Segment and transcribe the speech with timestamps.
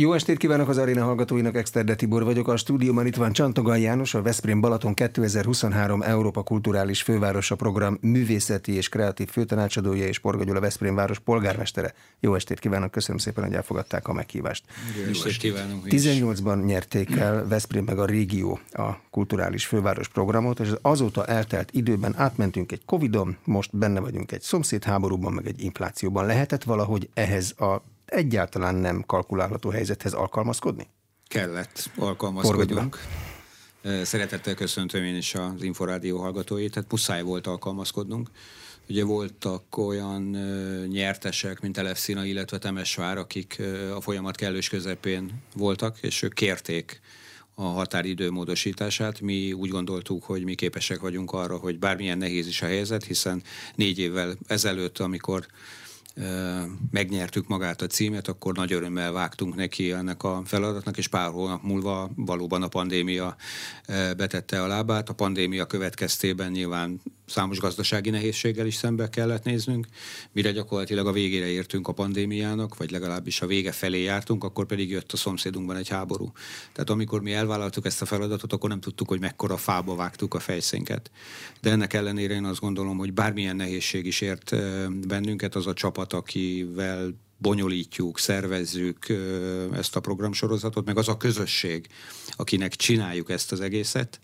[0.00, 2.48] Jó estét kívánok az aréna hallgatóinak, Exterde Tibor vagyok.
[2.48, 8.72] A stúdióban itt van Csantogai János, a Veszprém Balaton 2023 Európa Kulturális Fővárosa Program művészeti
[8.72, 11.94] és kreatív főtanácsadója és Porga Gyula Veszprém város polgármestere.
[12.20, 14.64] Jó estét kívánok, köszönöm szépen, hogy elfogadták a meghívást.
[15.04, 15.84] Jó estét kívánunk.
[15.86, 21.70] 18-ban nyerték el Veszprém meg a régió a Kulturális Főváros programot, és az azóta eltelt
[21.72, 26.26] időben átmentünk egy Covidon, most benne vagyunk egy szomszédháborúban, meg egy inflációban.
[26.26, 30.88] Lehetett valahogy ehhez a egyáltalán nem kalkulálható helyzethez alkalmazkodni?
[31.28, 32.98] Kellett alkalmazkodnunk.
[34.02, 38.30] Szeretettel köszöntöm én is az Inforádió hallgatóit, tehát muszáj volt alkalmazkodnunk.
[38.88, 40.22] Ugye voltak olyan
[40.88, 43.62] nyertesek, mint Elefszina, illetve Temesvár, akik
[43.94, 47.00] a folyamat kellős közepén voltak, és ők kérték
[47.54, 49.20] a határidő módosítását.
[49.20, 53.42] Mi úgy gondoltuk, hogy mi képesek vagyunk arra, hogy bármilyen nehéz is a helyzet, hiszen
[53.74, 55.46] négy évvel ezelőtt, amikor
[56.90, 61.62] megnyertük magát a címet, akkor nagy örömmel vágtunk neki ennek a feladatnak, és pár hónap
[61.62, 63.36] múlva valóban a pandémia
[64.16, 65.08] betette a lábát.
[65.08, 69.86] A pandémia következtében nyilván számos gazdasági nehézséggel is szembe kellett néznünk,
[70.32, 74.90] mire gyakorlatilag a végére értünk a pandémiának, vagy legalábbis a vége felé jártunk, akkor pedig
[74.90, 76.32] jött a szomszédunkban egy háború.
[76.72, 80.40] Tehát amikor mi elvállaltuk ezt a feladatot, akkor nem tudtuk, hogy mekkora fába vágtuk a
[80.40, 81.10] fejszénket.
[81.60, 84.56] De ennek ellenére én azt gondolom, hogy bármilyen nehézség is ért
[85.06, 89.06] bennünket, az a csapat, akivel bonyolítjuk, szervezzük
[89.72, 91.86] ezt a programsorozatot, meg az a közösség,
[92.36, 94.20] akinek csináljuk ezt az egészet,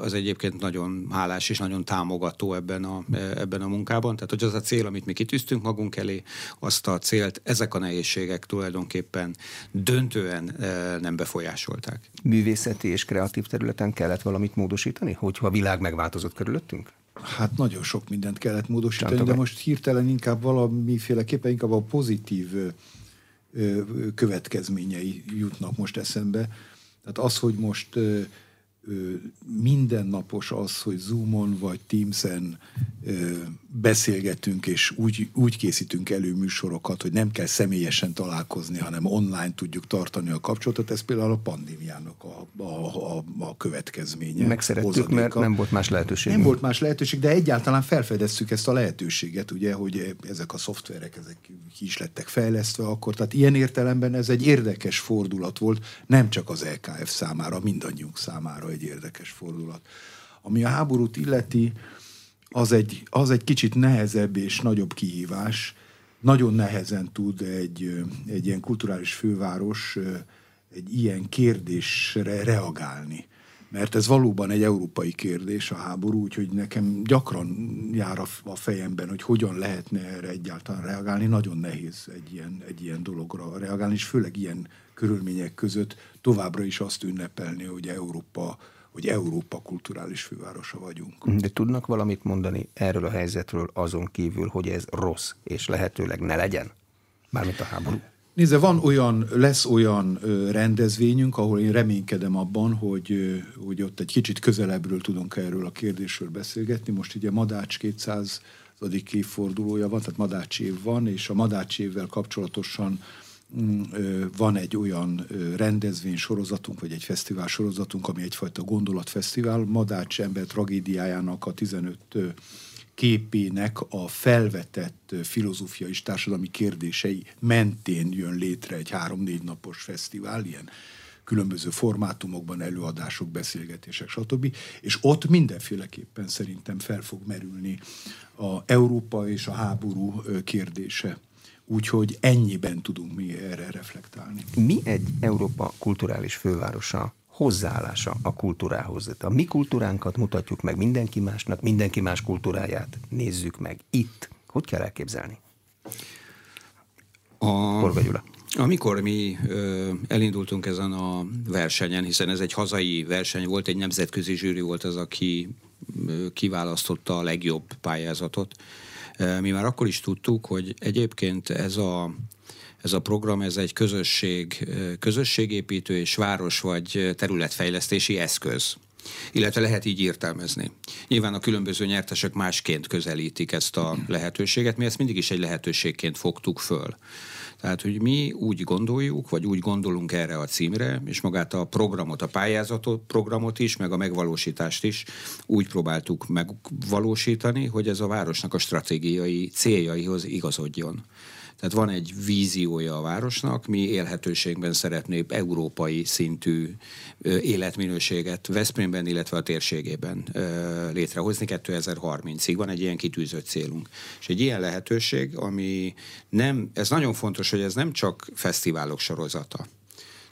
[0.00, 3.04] az egyébként nagyon hálás és nagyon támogató ebben a,
[3.36, 4.14] ebben a munkában.
[4.14, 6.22] Tehát, hogy az a cél, amit mi kitűztünk magunk elé,
[6.58, 9.36] azt a célt ezek a nehézségek tulajdonképpen
[9.70, 10.56] döntően
[11.00, 12.10] nem befolyásolták.
[12.22, 16.92] Művészeti és kreatív területen kellett valamit módosítani, hogyha a világ megváltozott körülöttünk?
[17.22, 19.34] Hát nagyon sok mindent kellett módosítani, Csántogat.
[19.34, 22.72] de most hirtelen inkább valamiféleképpen inkább a pozitív
[24.14, 26.48] következményei jutnak most eszembe.
[27.02, 27.98] Tehát az, hogy most
[29.62, 32.58] mindennapos az, hogy Zoomon vagy Teamsen
[33.72, 39.86] beszélgetünk, és úgy, úgy készítünk elő műsorokat, hogy nem kell személyesen találkozni, hanem online tudjuk
[39.86, 44.46] tartani a kapcsolatot, ez például a pandémiának a, a, a, a következménye.
[44.46, 45.20] Megszerettük, hozadéka.
[45.20, 46.32] mert nem volt más lehetőség.
[46.32, 51.16] Nem volt más lehetőség, de egyáltalán felfedeztük ezt a lehetőséget, ugye, hogy ezek a szoftverek,
[51.16, 51.36] ezek
[51.76, 56.50] ki is lettek fejlesztve akkor, tehát ilyen értelemben ez egy érdekes fordulat volt, nem csak
[56.50, 59.80] az LKF számára, mindannyiunk számára egy érdekes fordulat.
[60.42, 61.72] Ami a háborút illeti,
[62.48, 65.74] az egy, az egy kicsit nehezebb és nagyobb kihívás.
[66.20, 69.98] Nagyon nehezen tud egy, egy ilyen kulturális főváros
[70.74, 73.28] egy ilyen kérdésre reagálni.
[73.68, 77.48] Mert ez valóban egy európai kérdés, a háború, úgyhogy nekem gyakran
[77.92, 81.26] jár a, fejemben, hogy hogyan lehetne erre egyáltalán reagálni.
[81.26, 84.68] Nagyon nehéz egy ilyen, egy ilyen dologra reagálni, és főleg ilyen
[85.00, 88.58] körülmények között továbbra is azt ünnepelni, hogy Európa
[88.90, 91.28] hogy Európa kulturális fővárosa vagyunk.
[91.28, 96.36] De tudnak valamit mondani erről a helyzetről azon kívül, hogy ez rossz, és lehetőleg ne
[96.36, 96.70] legyen?
[97.30, 98.00] Mármint a háború.
[98.34, 100.18] Nézze, van olyan, lesz olyan
[100.50, 106.28] rendezvényünk, ahol én reménykedem abban, hogy, hogy ott egy kicsit közelebbről tudunk erről a kérdésről
[106.28, 106.92] beszélgetni.
[106.92, 108.40] Most ugye Madács 200
[109.10, 113.00] évfordulója van, tehát Madács év van, és a Madács évvel kapcsolatosan
[114.36, 121.46] van egy olyan rendezvény sorozatunk, vagy egy fesztivál sorozatunk, ami egyfajta gondolatfesztivál, Madács ember tragédiájának
[121.46, 121.98] a 15
[122.94, 130.68] képének a felvetett filozófiai és társadalmi kérdései mentén jön létre egy három-négy napos fesztivál, ilyen
[131.24, 134.56] különböző formátumokban, előadások, beszélgetések, stb.
[134.80, 137.78] És ott mindenféleképpen szerintem fel fog merülni
[138.36, 141.18] a Európa és a háború kérdése
[141.72, 144.44] Úgyhogy ennyiben tudunk mi erre reflektálni.
[144.56, 149.10] Mi egy Európa kulturális fővárosa hozzáállása a kultúrához?
[149.18, 154.28] A mi kultúránkat mutatjuk meg mindenki másnak, mindenki más kultúráját nézzük meg itt.
[154.46, 155.38] Hogy kell elképzelni?
[157.38, 158.02] A...
[158.02, 158.22] Gyula.
[158.56, 164.36] Amikor mi ö, elindultunk ezen a versenyen, hiszen ez egy hazai verseny volt, egy nemzetközi
[164.36, 165.48] zsűri volt az, aki
[166.06, 168.54] ö, kiválasztotta a legjobb pályázatot,
[169.40, 172.14] mi már akkor is tudtuk, hogy egyébként ez a,
[172.82, 174.68] ez a program, ez egy közösség,
[174.98, 178.76] közösségépítő és város vagy területfejlesztési eszköz
[179.32, 180.70] illetve lehet így értelmezni.
[181.08, 186.18] Nyilván a különböző nyertesek másként közelítik ezt a lehetőséget, mi ezt mindig is egy lehetőségként
[186.18, 186.96] fogtuk föl.
[187.60, 192.22] Tehát, hogy mi úgy gondoljuk, vagy úgy gondolunk erre a címre, és magát a programot,
[192.22, 195.04] a pályázatot, programot is, meg a megvalósítást is
[195.46, 201.04] úgy próbáltuk megvalósítani, hogy ez a városnak a stratégiai céljaihoz igazodjon.
[201.60, 206.74] Tehát van egy víziója a városnak, mi élhetőségben szeretnék európai szintű
[207.22, 210.24] életminőséget Veszprémben, illetve a térségében
[210.92, 212.54] létrehozni 2030-ig.
[212.56, 213.88] Van egy ilyen kitűzött célunk.
[214.20, 215.94] És egy ilyen lehetőség, ami
[216.28, 219.66] nem, ez nagyon fontos, hogy ez nem csak fesztiválok sorozata.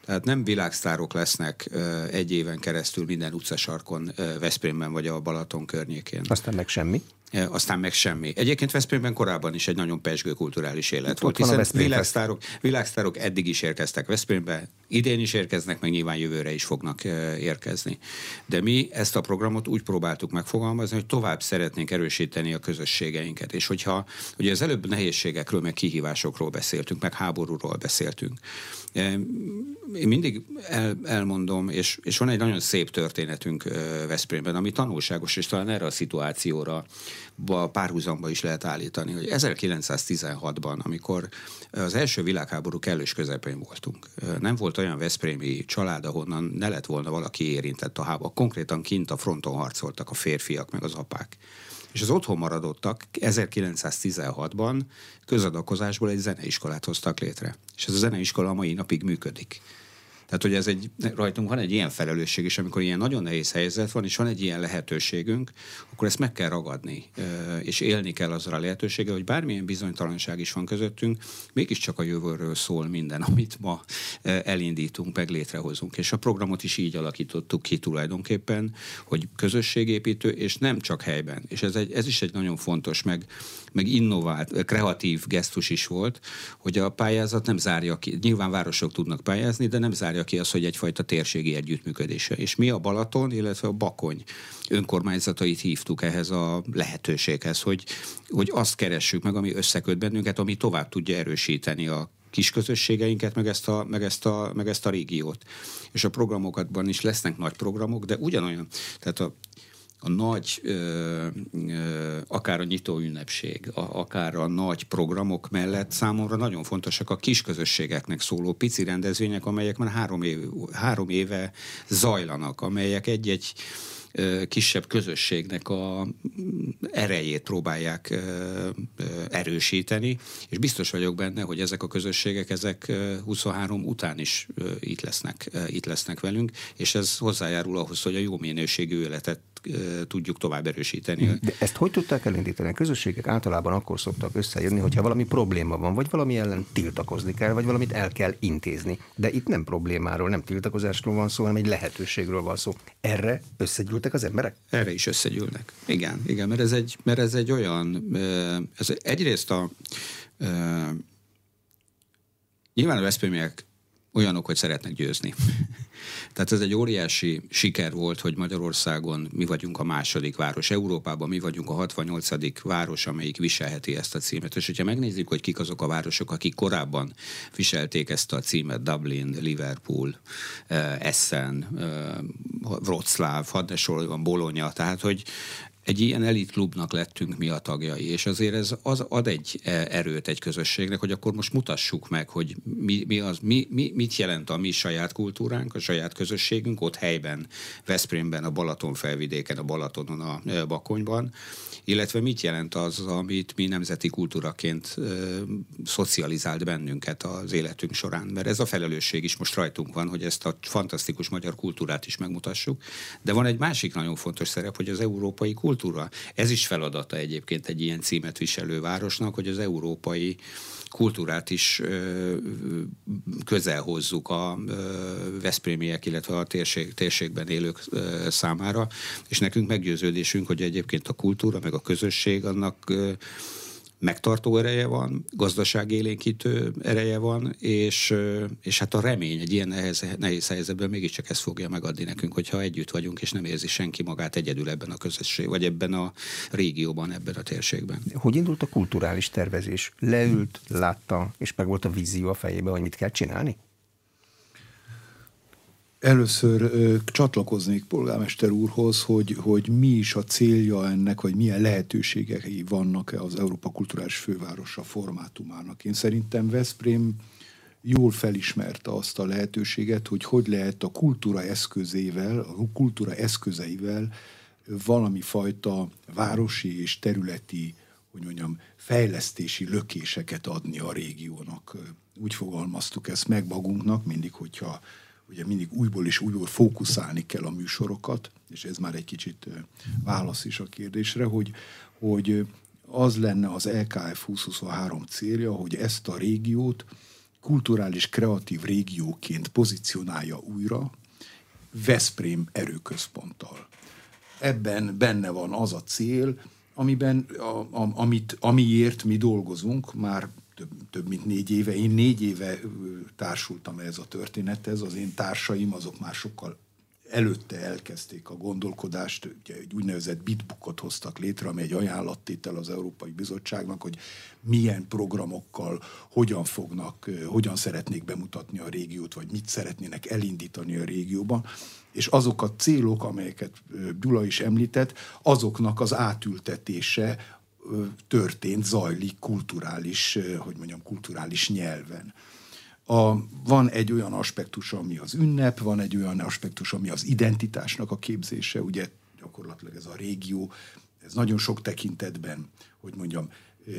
[0.05, 1.69] Tehát nem világsztárok lesznek
[2.11, 6.21] egy éven keresztül minden utcasarkon Veszprémben vagy a Balaton környékén.
[6.29, 7.03] Aztán meg semmi
[7.33, 8.33] aztán meg semmi.
[8.37, 13.47] Egyébként Veszprémben korábban is egy nagyon pesgő kulturális élet Itt volt, hiszen világsztárok, világsztárok eddig
[13.47, 17.05] is érkeztek Veszprémbe, idén is érkeznek, meg nyilván jövőre is fognak
[17.41, 17.99] érkezni.
[18.47, 23.53] De mi ezt a programot úgy próbáltuk megfogalmazni, hogy tovább szeretnénk erősíteni a közösségeinket.
[23.53, 24.07] És hogyha
[24.39, 28.39] ugye az előbb nehézségekről, meg kihívásokról beszéltünk, meg háborúról beszéltünk.
[28.93, 33.63] Én mindig el, elmondom, és, és van egy nagyon szép történetünk
[34.09, 36.85] Veszprémben, ami tanulságos, és talán erre a szituációra
[37.73, 41.29] párhuzamba is lehet állítani, hogy 1916-ban, amikor
[41.71, 44.07] az első világháború kellős közepén voltunk,
[44.41, 48.33] nem volt olyan veszprémi család, ahonnan ne lett volna valaki érintett a háború.
[48.33, 51.37] Konkrétan kint a fronton harcoltak a férfiak, meg az apák.
[51.99, 54.81] És az otthon maradottak 1916-ban
[55.27, 57.57] közadakozásból egy zeneiskolát hoztak létre.
[57.77, 59.61] És ez a zeneiskola a mai napig működik.
[60.29, 63.91] Tehát, hogy ez egy, rajtunk van egy ilyen felelősség is, amikor ilyen nagyon nehéz helyzet
[63.91, 65.53] van, és van egy ilyen lehetőségünk,
[65.93, 67.05] akkor ezt meg kell ragadni,
[67.63, 71.23] és élni kell azzal a lehetőséggel, hogy bármilyen bizonytalanság is van közöttünk,
[71.53, 73.83] mégiscsak a jövőről szól minden, amit ma
[74.23, 75.97] elindítunk, meg létrehozunk.
[75.97, 78.75] És a programot is így alakítottuk ki tulajdonképpen,
[79.05, 81.43] hogy közösségépítő, és nem csak helyben.
[81.49, 83.25] És ez, egy, ez is egy nagyon fontos, meg,
[83.73, 86.21] meg innovált, kreatív gesztus is volt,
[86.59, 88.19] hogy a pályázat nem zárja ki.
[88.23, 92.35] Nyilván városok tudnak pályázni, de nem zárja ki az, hogy egyfajta térségi együttműködése.
[92.35, 94.23] És mi a Balaton, illetve a Bakony
[94.69, 97.85] önkormányzatait hívtuk ehhez a lehetőséghez, hogy,
[98.29, 103.47] hogy azt keressük meg, ami összeköt bennünket, ami tovább tudja erősíteni a kis közösségeinket, meg
[103.47, 105.43] ezt, a, meg, ezt a, meg ezt a régiót.
[105.93, 108.67] És a programokatban is lesznek nagy programok, de ugyanolyan,
[108.99, 109.35] tehát a
[110.01, 110.63] a nagy,
[112.27, 118.21] akár a nyitó ünnepség, akár a nagy programok mellett számomra nagyon fontosak a kis közösségeknek
[118.21, 120.39] szóló pici rendezvények, amelyek már három, év,
[120.73, 121.53] három éve
[121.89, 123.55] zajlanak, amelyek egy-egy
[124.49, 126.07] kisebb közösségnek a
[126.91, 128.19] erejét próbálják
[129.31, 130.19] erősíteni,
[130.49, 132.93] és biztos vagyok benne, hogy ezek a közösségek, ezek
[133.25, 134.47] 23 után is
[134.81, 139.41] itt lesznek, itt lesznek velünk, és ez hozzájárul ahhoz, hogy a jó minőségű életet
[140.07, 141.27] tudjuk tovább erősíteni.
[141.43, 142.69] De ezt hogy tudták elindítani?
[142.69, 147.53] A közösségek általában akkor szoktak összejönni, hogyha valami probléma van, vagy valami ellen tiltakozni kell,
[147.53, 148.99] vagy valamit el kell intézni.
[149.15, 152.75] De itt nem problémáról, nem tiltakozásról van szó, hanem egy lehetőségről van szó.
[153.01, 154.57] Erre összegyűltek az emberek?
[154.71, 155.73] Erre is összegyűlnek.
[155.87, 158.17] Igen, igen, mert ez egy, mert ez egy olyan,
[158.79, 159.71] ez egyrészt a
[162.75, 163.65] Nyilván a veszprémiek
[164.13, 165.35] olyanok, hogy szeretnek győzni.
[166.33, 170.71] Tehát ez egy óriási siker volt, hogy Magyarországon mi vagyunk a második város.
[170.71, 172.63] Európában mi vagyunk a 68.
[172.63, 174.57] város, amelyik viselheti ezt a címet.
[174.57, 177.13] És hogyha megnézzük, hogy kik azok a városok, akik korábban
[177.57, 180.21] viselték ezt a címet, Dublin, Liverpool,
[180.67, 182.19] eh, Essen, eh,
[182.63, 185.25] Wroclaw, hadd ne Bologna, tehát hogy
[185.89, 190.29] egy ilyen elitklubnak lettünk mi a tagjai, és azért ez az ad egy e, erőt
[190.29, 194.51] egy közösségnek, hogy akkor most mutassuk meg, hogy mi, mi az, mi, mi, mit jelent
[194.51, 197.47] a mi saját kultúránk, a saját közösségünk ott helyben,
[197.87, 201.33] Veszprémben, a Balaton felvidéken, a Balatonon, a e, Bakonyban,
[201.89, 205.37] illetve mit jelent az, amit mi nemzeti kultúraként ö,
[205.85, 208.27] szocializált bennünket az életünk során.
[208.27, 212.17] Mert ez a felelősség is most rajtunk van, hogy ezt a fantasztikus magyar kultúrát is
[212.17, 212.83] megmutassuk.
[213.23, 216.09] De van egy másik nagyon fontos szerep, hogy az európai kultúra.
[216.35, 220.37] Ez is feladata egyébként egy ilyen címet viselő városnak, hogy az európai
[220.89, 221.83] kultúrát is
[223.45, 224.59] közel hozzuk a
[225.43, 227.85] veszprémiek, illetve a térség, térségben élők
[228.29, 228.87] számára,
[229.29, 232.93] és nekünk meggyőződésünk, hogy egyébként a kultúra, meg a közösség annak
[233.99, 238.15] megtartó ereje van, gazdaságélénkítő ereje van, és,
[238.63, 242.61] és hát a remény egy ilyen nehéz, nehéz helyzetben mégiscsak ezt fogja megadni nekünk, hogyha
[242.61, 246.13] együtt vagyunk, és nem érzi senki magát egyedül ebben a közösség, vagy ebben a
[246.51, 248.03] régióban, ebben a térségben.
[248.15, 249.93] Hogy indult a kulturális tervezés?
[249.99, 253.57] Leült, látta, és meg volt a vízió a fejében, hogy mit kell csinálni?
[255.99, 262.65] Először ö, csatlakoznék polgármester úrhoz, hogy, hogy mi is a célja ennek, vagy milyen lehetőségei
[262.69, 265.85] vannak az Európa Kulturális Fővárosa formátumának.
[265.85, 267.15] Én szerintem Veszprém
[267.81, 274.13] jól felismerte azt a lehetőséget, hogy hogy lehet a kultúra eszközével, a kultúra eszközeivel
[274.87, 277.75] valami fajta városi és területi
[278.13, 281.77] hogy mondjam, fejlesztési lökéseket adni a régiónak.
[282.21, 284.81] Úgy fogalmaztuk ezt meg magunknak, mindig, hogyha
[285.29, 289.47] ugye mindig újból és újból fókuszálni kell a műsorokat, és ez már egy kicsit
[290.05, 291.51] válasz is a kérdésre, hogy,
[291.99, 292.47] hogy
[292.87, 296.85] az lenne az LKF 2023 célja, hogy ezt a régiót
[297.41, 300.91] kulturális kreatív régióként pozícionálja újra
[301.85, 303.69] Veszprém erőközponttal.
[304.41, 306.41] Ebben benne van az a cél,
[306.75, 310.29] amiben, a, a, amit, amiért mi dolgozunk már
[310.59, 311.75] több, több mint négy éve.
[311.75, 312.59] Én négy éve
[313.17, 316.59] társultam ez a történethez, az én társaim azok már sokkal
[317.11, 323.11] előtte elkezdték a gondolkodást, ugye egy úgynevezett bitbookot hoztak létre, ami egy ajánlattétel az Európai
[323.11, 323.97] Bizottságnak, hogy
[324.41, 331.45] milyen programokkal, hogyan fognak, hogyan szeretnék bemutatni a régiót, vagy mit szeretnének elindítani a régióban,
[331.93, 333.63] és azok a célok, amelyeket
[334.01, 337.38] Gyula is említett, azoknak az átültetése
[338.09, 342.15] történt, zajlik kulturális, hogy mondjam, kulturális nyelven.
[342.87, 347.91] A, van egy olyan aspektus, ami az ünnep, van egy olyan aspektus, ami az identitásnak
[347.91, 350.53] a képzése, ugye gyakorlatilag ez a régió,
[351.05, 352.49] ez nagyon sok tekintetben,
[352.81, 353.29] hogy mondjam,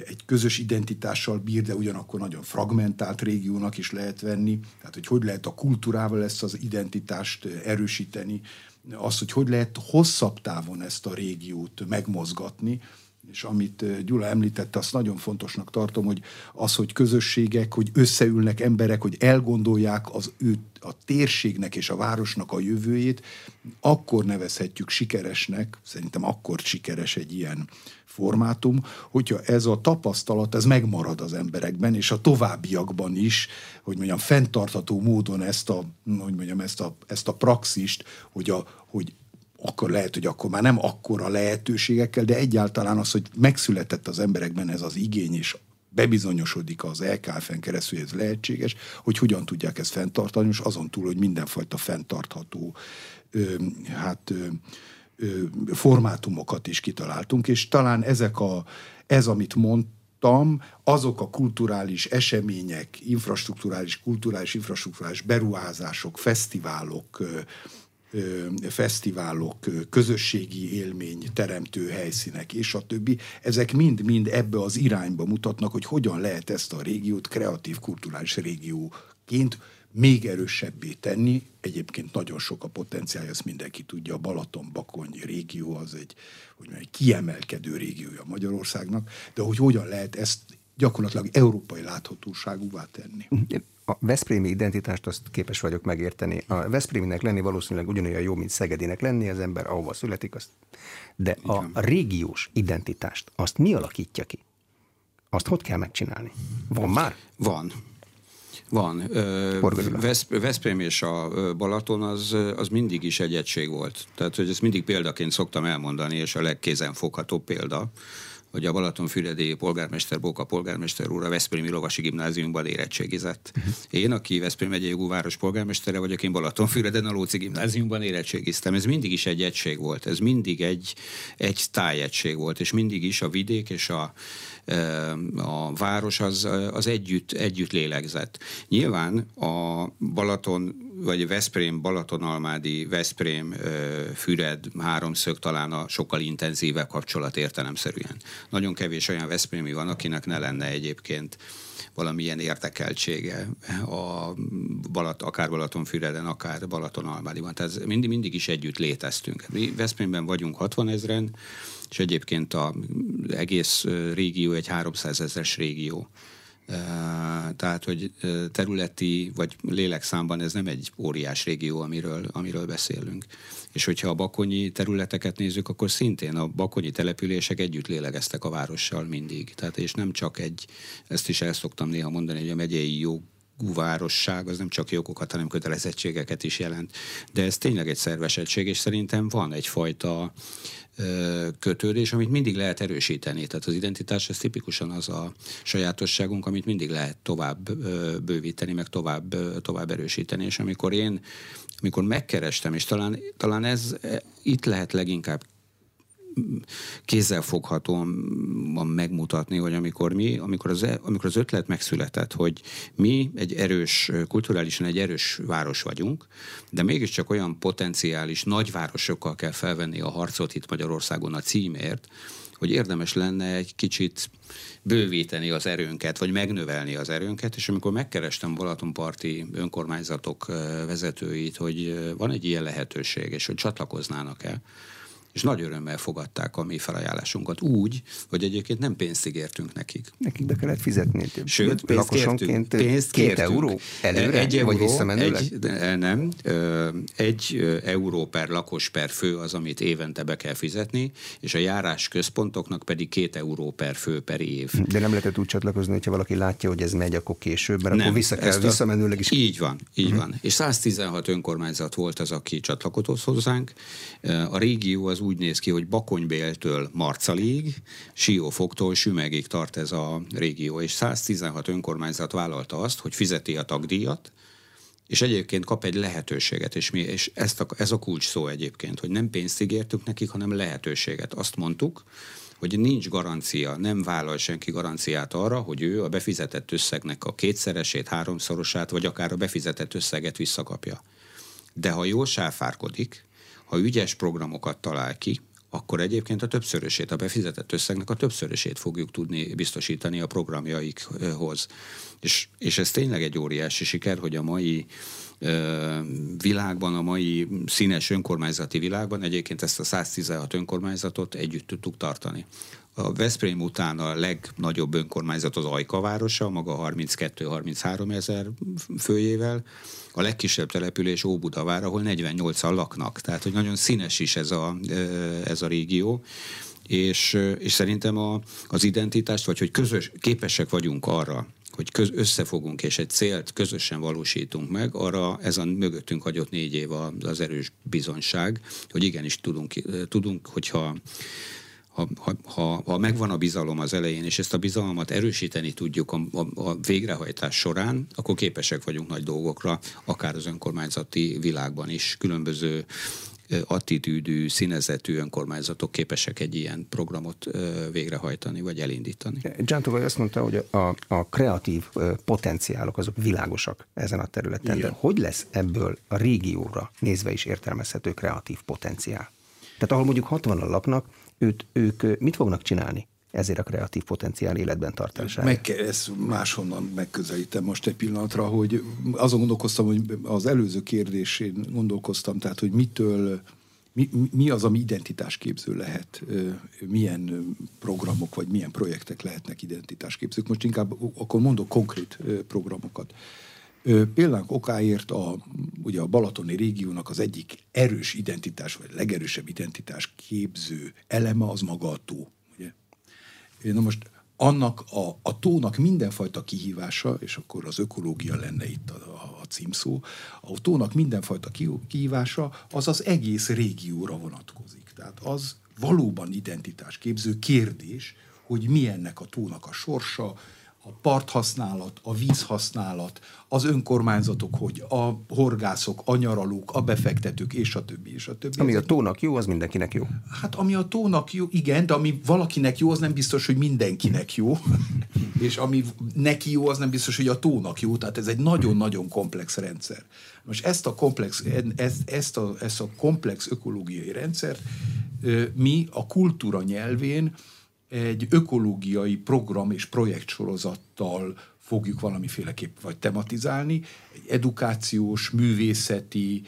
[0.08, 4.60] egy közös identitással bír, de ugyanakkor nagyon fragmentált régiónak is lehet venni.
[4.78, 8.42] Tehát, hogy hogy lehet a kultúrával ezt az identitást erősíteni,
[8.92, 12.82] az, hogy hogy lehet hosszabb távon ezt a régiót megmozgatni,
[13.32, 16.22] és amit Gyula említette, azt nagyon fontosnak tartom, hogy
[16.54, 22.52] az, hogy közösségek, hogy összeülnek emberek, hogy elgondolják az ő a térségnek és a városnak
[22.52, 23.22] a jövőjét,
[23.80, 27.70] akkor nevezhetjük sikeresnek, szerintem akkor sikeres egy ilyen
[28.06, 33.48] formátum, hogyha ez a tapasztalat, ez megmarad az emberekben, és a továbbiakban is,
[33.84, 38.66] hogy mondjam, fenntartható módon ezt a, hogy mondjam, ezt a, ezt a praxist, hogy, a,
[38.86, 39.14] hogy
[39.62, 44.70] akkor lehet, hogy akkor már nem akkora lehetőségekkel, de egyáltalán az, hogy megszületett az emberekben
[44.70, 45.58] ez az igény, és
[45.90, 51.06] bebizonyosodik az LKF-en keresztül, hogy ez lehetséges, hogy hogyan tudják ezt fenntartani, és azon túl,
[51.06, 52.76] hogy mindenfajta fenntartható
[53.32, 53.56] ö,
[53.88, 54.46] hát ö,
[55.16, 58.66] ö, formátumokat is kitaláltunk, és talán ezek a,
[59.08, 67.20] ez, amit mondtam, azok a kulturális események, infrastruktúrális, kulturális, infrastruktúrális beruházások, fesztiválok,
[68.70, 75.86] fesztiválok, közösségi élmény teremtő helyszínek és a többi, ezek mind-mind ebbe az irányba mutatnak, hogy
[75.86, 79.58] hogyan lehet ezt a régiót kreatív kulturális régióként
[79.92, 81.48] még erősebbé tenni.
[81.62, 84.14] Egyébként nagyon sok a potenciál, ezt mindenki tudja.
[84.14, 86.16] A Balaton-Bakony régió az egy,
[86.58, 90.40] hogy mondjam, egy kiemelkedő régiója Magyarországnak, de hogy hogyan lehet ezt
[90.76, 93.28] gyakorlatilag európai láthatóságúvá tenni
[93.90, 96.44] a Veszprémi identitást azt képes vagyok megérteni.
[96.48, 100.50] A Veszpréminek lenni valószínűleg ugyanolyan jó, mint Szegedinek lenni, az ember ahova születik, azt.
[101.16, 104.40] de a régiós identitást, azt mi alakítja ki?
[105.30, 106.32] Azt hogy kell megcsinálni?
[106.68, 107.16] Van már?
[107.36, 107.72] Van.
[108.70, 109.04] Van.
[110.00, 114.08] Vesz, Veszprém és a Balaton az, az mindig is egy egység volt.
[114.16, 117.92] Tehát, hogy ezt mindig példaként szoktam elmondani, és a legkézenfoghatóbb példa
[118.52, 123.52] hogy a Balatonfüredi polgármester, Bóka polgármester úr a Veszprémi Lovasi Gimnáziumban érettségizett.
[123.58, 123.74] Uh-huh.
[123.90, 128.74] Én, aki Veszprém megyei város polgármestere vagyok, én Balatonfüreden a Lóci Gimnáziumban érettségiztem.
[128.74, 130.96] Ez mindig is egy egység volt, ez mindig egy,
[131.38, 134.14] egy tájegység volt, és mindig is a vidék és a,
[135.38, 138.44] a város az, az együtt, együtt lélegzett.
[138.68, 143.56] Nyilván a Balaton, vagy Veszprém, Balatonalmádi, Veszprém,
[144.16, 148.16] Füred háromszög talán a sokkal intenzívebb kapcsolat értelemszerűen.
[148.50, 151.38] Nagyon kevés olyan Veszprémi van, akinek ne lenne egyébként
[151.94, 153.48] valamilyen értekeltsége
[153.86, 154.34] a
[154.92, 157.54] Balat, akár Balatonfüreden, akár Balatonalmádiban.
[157.54, 159.46] Tehát mindig, mindig is együtt léteztünk.
[159.50, 161.36] Mi Veszprémben vagyunk 60 ezeren,
[161.90, 162.74] és egyébként az
[163.30, 166.10] egész régió egy 300 ezeres régió.
[167.56, 168.12] Tehát, hogy
[168.52, 173.26] területi vagy lélekszámban ez nem egy óriás régió, amiről, amiről beszélünk.
[173.72, 179.04] És hogyha a bakonyi területeket nézzük, akkor szintén a bakonyi települések együtt lélegeztek a várossal
[179.04, 179.54] mindig.
[179.54, 180.66] Tehát, és nem csak egy,
[181.08, 183.22] ezt is el szoktam néha mondani, hogy a megyei jog
[183.60, 186.92] városság az nem csak jogokat, hanem kötelezettségeket is jelent.
[187.34, 190.34] De ez tényleg egy szervesettség, és szerintem van egyfajta
[191.60, 193.48] kötődés, amit mindig lehet erősíteni.
[193.48, 197.72] Tehát az identitás ez tipikusan az a sajátosságunk, amit mindig lehet tovább
[198.24, 200.46] bővíteni, meg tovább, tovább erősíteni.
[200.46, 201.20] És amikor én,
[201.82, 205.44] amikor megkerestem, és talán, talán ez e, itt lehet leginkább
[207.06, 208.08] kézzelfoghatóan
[208.88, 212.62] megmutatni, hogy amikor mi, amikor az, e, amikor az ötlet megszületett, hogy
[212.96, 216.28] mi egy erős, kulturálisan egy erős város vagyunk,
[216.70, 222.08] de mégiscsak olyan potenciális nagyvárosokkal kell felvenni a harcot itt Magyarországon a címért,
[222.54, 224.30] hogy érdemes lenne egy kicsit
[224.82, 230.46] bővíteni az erőnket, vagy megnövelni az erőnket, és amikor megkerestem Balatonparti önkormányzatok
[230.86, 234.62] vezetőit, hogy van egy ilyen lehetőség, és hogy csatlakoznának-e,
[235.34, 240.08] és nagy örömmel fogadták a mi felajánlásunkat úgy, hogy egyébként nem pénzt ígértünk nekik.
[240.18, 241.32] Nekik be kellett fizetni.
[241.46, 242.68] Sőt, pénzt kértünk.
[242.68, 243.50] Pénzt két kértünk.
[243.50, 245.42] euró előre, egy euró, vagy visszamenőleg?
[245.62, 246.30] Egy, nem,
[247.16, 252.08] egy euró per lakos per fő az, amit évente be kell fizetni, és a járás
[252.08, 254.72] központoknak pedig két euró per fő per év.
[254.88, 258.04] De nem lehetett úgy csatlakozni, hogyha valaki látja, hogy ez megy, akkor később, mert nem,
[258.04, 259.32] akkor vissza kell, a, visszamenőleg is.
[259.32, 260.20] Így van, így uh-huh.
[260.20, 260.36] van.
[260.42, 263.72] És 116 önkormányzat volt az, aki csatlakozott hozzánk.
[264.50, 267.76] A régió az úgy néz ki, hogy Bakonybéltől Marcalig,
[268.14, 274.32] Siófoktól Sümegig tart ez a régió, és 116 önkormányzat vállalta azt, hogy fizeti a tagdíjat,
[275.08, 279.00] és egyébként kap egy lehetőséget, és, mi, és ezt a, ez a kulcs szó egyébként,
[279.00, 281.34] hogy nem pénzt ígértük nekik, hanem lehetőséget.
[281.34, 282.04] Azt mondtuk,
[282.58, 288.08] hogy nincs garancia, nem vállal senki garanciát arra, hogy ő a befizetett összegnek a kétszeresét,
[288.08, 291.04] háromszorosát, vagy akár a befizetett összeget visszakapja.
[291.74, 293.26] De ha jól sáfárkodik,
[293.70, 299.12] ha ügyes programokat talál ki, akkor egyébként a többszörösét, a befizetett összegnek a többszörösét fogjuk
[299.12, 301.68] tudni biztosítani a programjaikhoz.
[302.20, 304.86] És, és ez tényleg egy óriási siker, hogy a mai
[306.38, 312.46] világban, a mai színes önkormányzati világban egyébként ezt a 116 önkormányzatot együtt tudtuk tartani.
[312.94, 318.48] A Veszprém után a legnagyobb önkormányzat az Ajka városa, maga 32-33 ezer
[318.98, 319.64] főjével,
[320.14, 323.22] a legkisebb település Óbudavár, ahol 48-an laknak.
[323.22, 324.78] Tehát, hogy nagyon színes is ez a,
[325.44, 326.24] ez a régió
[326.90, 331.48] és, és szerintem a, az identitást, vagy hogy közös, képesek vagyunk arra,
[331.80, 336.74] hogy köz, összefogunk és egy célt közösen valósítunk meg, arra ez a mögöttünk hagyott négy
[336.74, 339.74] év az erős bizonyság, hogy igenis tudunk,
[340.10, 340.96] tudunk hogyha
[341.88, 342.08] ha,
[342.44, 346.70] ha, ha, megvan a bizalom az elején, és ezt a bizalmat erősíteni tudjuk a, a,
[346.70, 352.16] a végrehajtás során, akkor képesek vagyunk nagy dolgokra, akár az önkormányzati világban is.
[352.20, 352.86] Különböző
[353.66, 357.46] attitűdű, színezetű önkormányzatok képesek egy ilyen programot
[357.92, 359.42] végrehajtani, vagy elindítani.
[359.58, 361.84] Giantogai azt mondta, hogy a, a kreatív
[362.26, 364.90] potenciálok azok világosak ezen a területen, Igen.
[364.90, 369.32] de hogy lesz ebből a régióra nézve is értelmezhető kreatív potenciál?
[369.74, 371.06] Tehát ahol mondjuk 60-an laknak,
[371.38, 373.08] őt, ők mit fognak csinálni?
[373.32, 375.48] Ezért a kreatív potenciál életben tartására.
[375.48, 382.40] Meg ezt máshonnan megközelítem most egy pillanatra, hogy azon gondolkoztam, hogy az előző kérdésén gondolkoztam,
[382.40, 383.42] tehát, hogy mitől,
[383.94, 386.24] mi, mi az, ami identitásképző lehet,
[386.88, 390.48] milyen programok vagy milyen projektek lehetnek identitásképzők.
[390.48, 393.14] Most inkább akkor mondok konkrét programokat.
[394.14, 395.38] Például okáért a,
[395.84, 401.90] ugye a Balatoni régiónak az egyik erős identitás, vagy legerősebb identitás képző eleme az maga
[401.90, 402.28] a tó.
[403.62, 408.96] Na most annak a, a tónak mindenfajta kihívása, és akkor az ökológia lenne itt a,
[408.96, 410.04] a, a címszó,
[410.42, 411.50] a tónak mindenfajta
[411.88, 414.92] kihívása az az egész régióra vonatkozik.
[414.96, 420.36] Tehát az valóban identitásképző kérdés, hogy milyennek a tónak a sorsa,
[420.84, 427.86] a parthasználat, a vízhasználat, az önkormányzatok, hogy a horgászok, a nyaralók, a befektetők, és a
[427.86, 428.60] többi, és a többi.
[428.60, 430.08] Ami a tónak jó, az mindenkinek jó.
[430.42, 434.36] Hát ami a tónak jó, igen, de ami valakinek jó, az nem biztos, hogy mindenkinek
[434.36, 434.58] jó.
[435.40, 437.98] és ami neki jó, az nem biztos, hogy a tónak jó.
[437.98, 440.04] Tehát ez egy nagyon-nagyon komplex rendszer.
[440.44, 441.44] Most ezt a komplex,
[441.76, 444.62] ezt, ezt, a, ezt a komplex ökológiai rendszert
[445.54, 447.34] mi a kultúra nyelvén
[447.90, 453.82] egy ökológiai program és projektsorozattal fogjuk valamiféleképp vagy tematizálni,
[454.14, 456.42] egy edukációs, művészeti,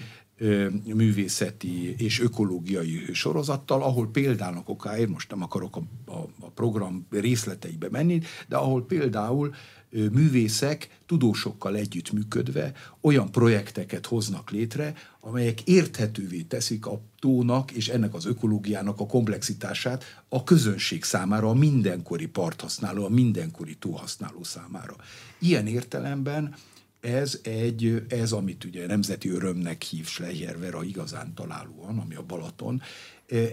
[0.93, 7.87] művészeti és ökológiai sorozattal, ahol például okáért, most nem akarok a, a, a program részleteibe
[7.91, 9.53] menni, de ahol például
[9.91, 18.25] művészek tudósokkal együttműködve olyan projekteket hoznak létre, amelyek érthetővé teszik a tónak és ennek az
[18.25, 24.95] ökológiának a komplexitását a közönség számára, a mindenkori parthasználó, a mindenkori tóhasználó számára.
[25.39, 26.55] Ilyen értelemben
[26.99, 32.81] ez egy, ez amit ugye nemzeti örömnek hív Schleicher Vera igazán találóan, ami a Balaton,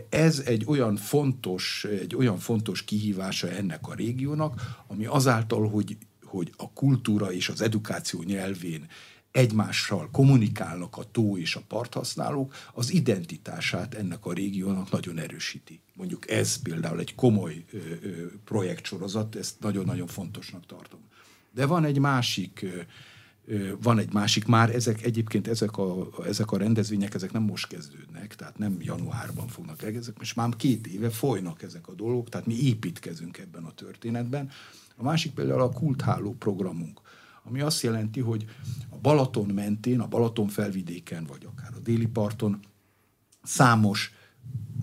[0.09, 5.97] ez egy olyan fontos, egy olyan fontos kihívása ennek a régiónak, ami azáltal, hogy
[6.29, 8.87] hogy a kultúra és az edukáció nyelvén
[9.31, 15.81] egymással kommunikálnak a tó és a parthasználók, az identitását ennek a régiónak nagyon erősíti.
[15.95, 21.01] Mondjuk ez például egy komoly ö, ö, projektsorozat, ezt nagyon-nagyon fontosnak tartom.
[21.51, 22.83] De van egy másik ö,
[23.83, 28.35] van egy másik, már ezek egyébként ezek a, ezek a rendezvények, ezek nem most kezdődnek,
[28.35, 32.47] tehát nem januárban fognak el, ezek most már két éve folynak ezek a dolgok, tehát
[32.47, 34.51] mi építkezünk ebben a történetben.
[35.01, 37.01] A másik például a kultháló programunk,
[37.45, 38.45] ami azt jelenti, hogy
[38.89, 42.61] a Balaton mentén, a Balaton felvidéken, vagy akár a déli parton
[43.43, 44.13] számos,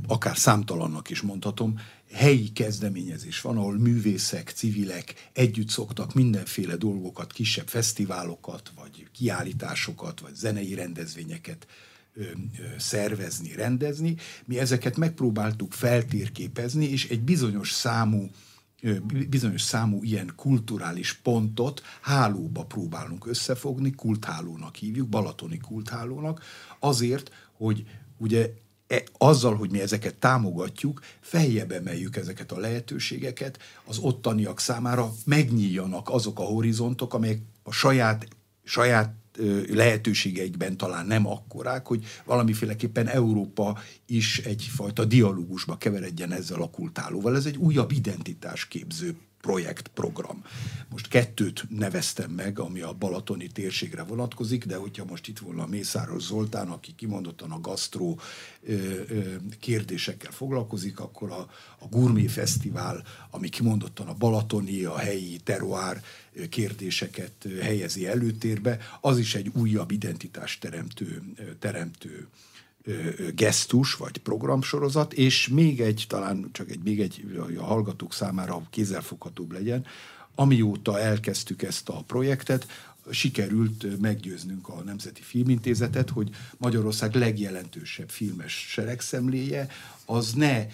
[0.07, 1.79] akár számtalannak is mondhatom,
[2.11, 10.35] helyi kezdeményezés van, ahol művészek, civilek együtt szoktak mindenféle dolgokat, kisebb fesztiválokat, vagy kiállításokat, vagy
[10.35, 11.67] zenei rendezvényeket
[12.77, 14.15] szervezni, rendezni.
[14.45, 18.29] Mi ezeket megpróbáltuk feltérképezni, és egy bizonyos számú
[19.29, 26.41] bizonyos számú ilyen kulturális pontot hálóba próbálunk összefogni, kulthálónak hívjuk, balatoni kulthálónak,
[26.79, 27.85] azért, hogy
[28.17, 28.49] ugye
[28.87, 36.09] E, azzal, hogy mi ezeket támogatjuk, feljebb emeljük ezeket a lehetőségeket, az ottaniak számára megnyíljanak
[36.09, 38.27] azok a horizontok, amelyek a saját,
[38.63, 39.13] saját
[39.67, 47.35] lehetőségeikben talán nem akkorák, hogy valamiféleképpen Európa is egyfajta dialógusba keveredjen ezzel a kultálóval.
[47.35, 50.43] Ez egy újabb identitásképző projekt, program.
[50.89, 56.23] Most kettőt neveztem meg, ami a balatoni térségre vonatkozik, de hogyha most itt volna Mészáros
[56.23, 58.19] Zoltán, aki kimondottan a gasztró
[59.59, 66.03] kérdésekkel foglalkozik, akkor a, a Gourmet Fesztivál, ami kimondottan a balatoni, a helyi teruár
[66.49, 71.21] kérdéseket helyezi előtérbe, az is egy újabb identitást teremtő,
[71.59, 72.27] teremtő
[73.35, 79.51] gesztus vagy programsorozat, és még egy, talán csak egy, még egy a hallgatók számára kézzelfoghatóbb
[79.51, 79.85] legyen,
[80.35, 82.67] amióta elkezdtük ezt a projektet,
[83.09, 89.67] sikerült meggyőznünk a Nemzeti Filmintézetet, hogy Magyarország legjelentősebb filmes seregszemléje
[90.05, 90.65] az ne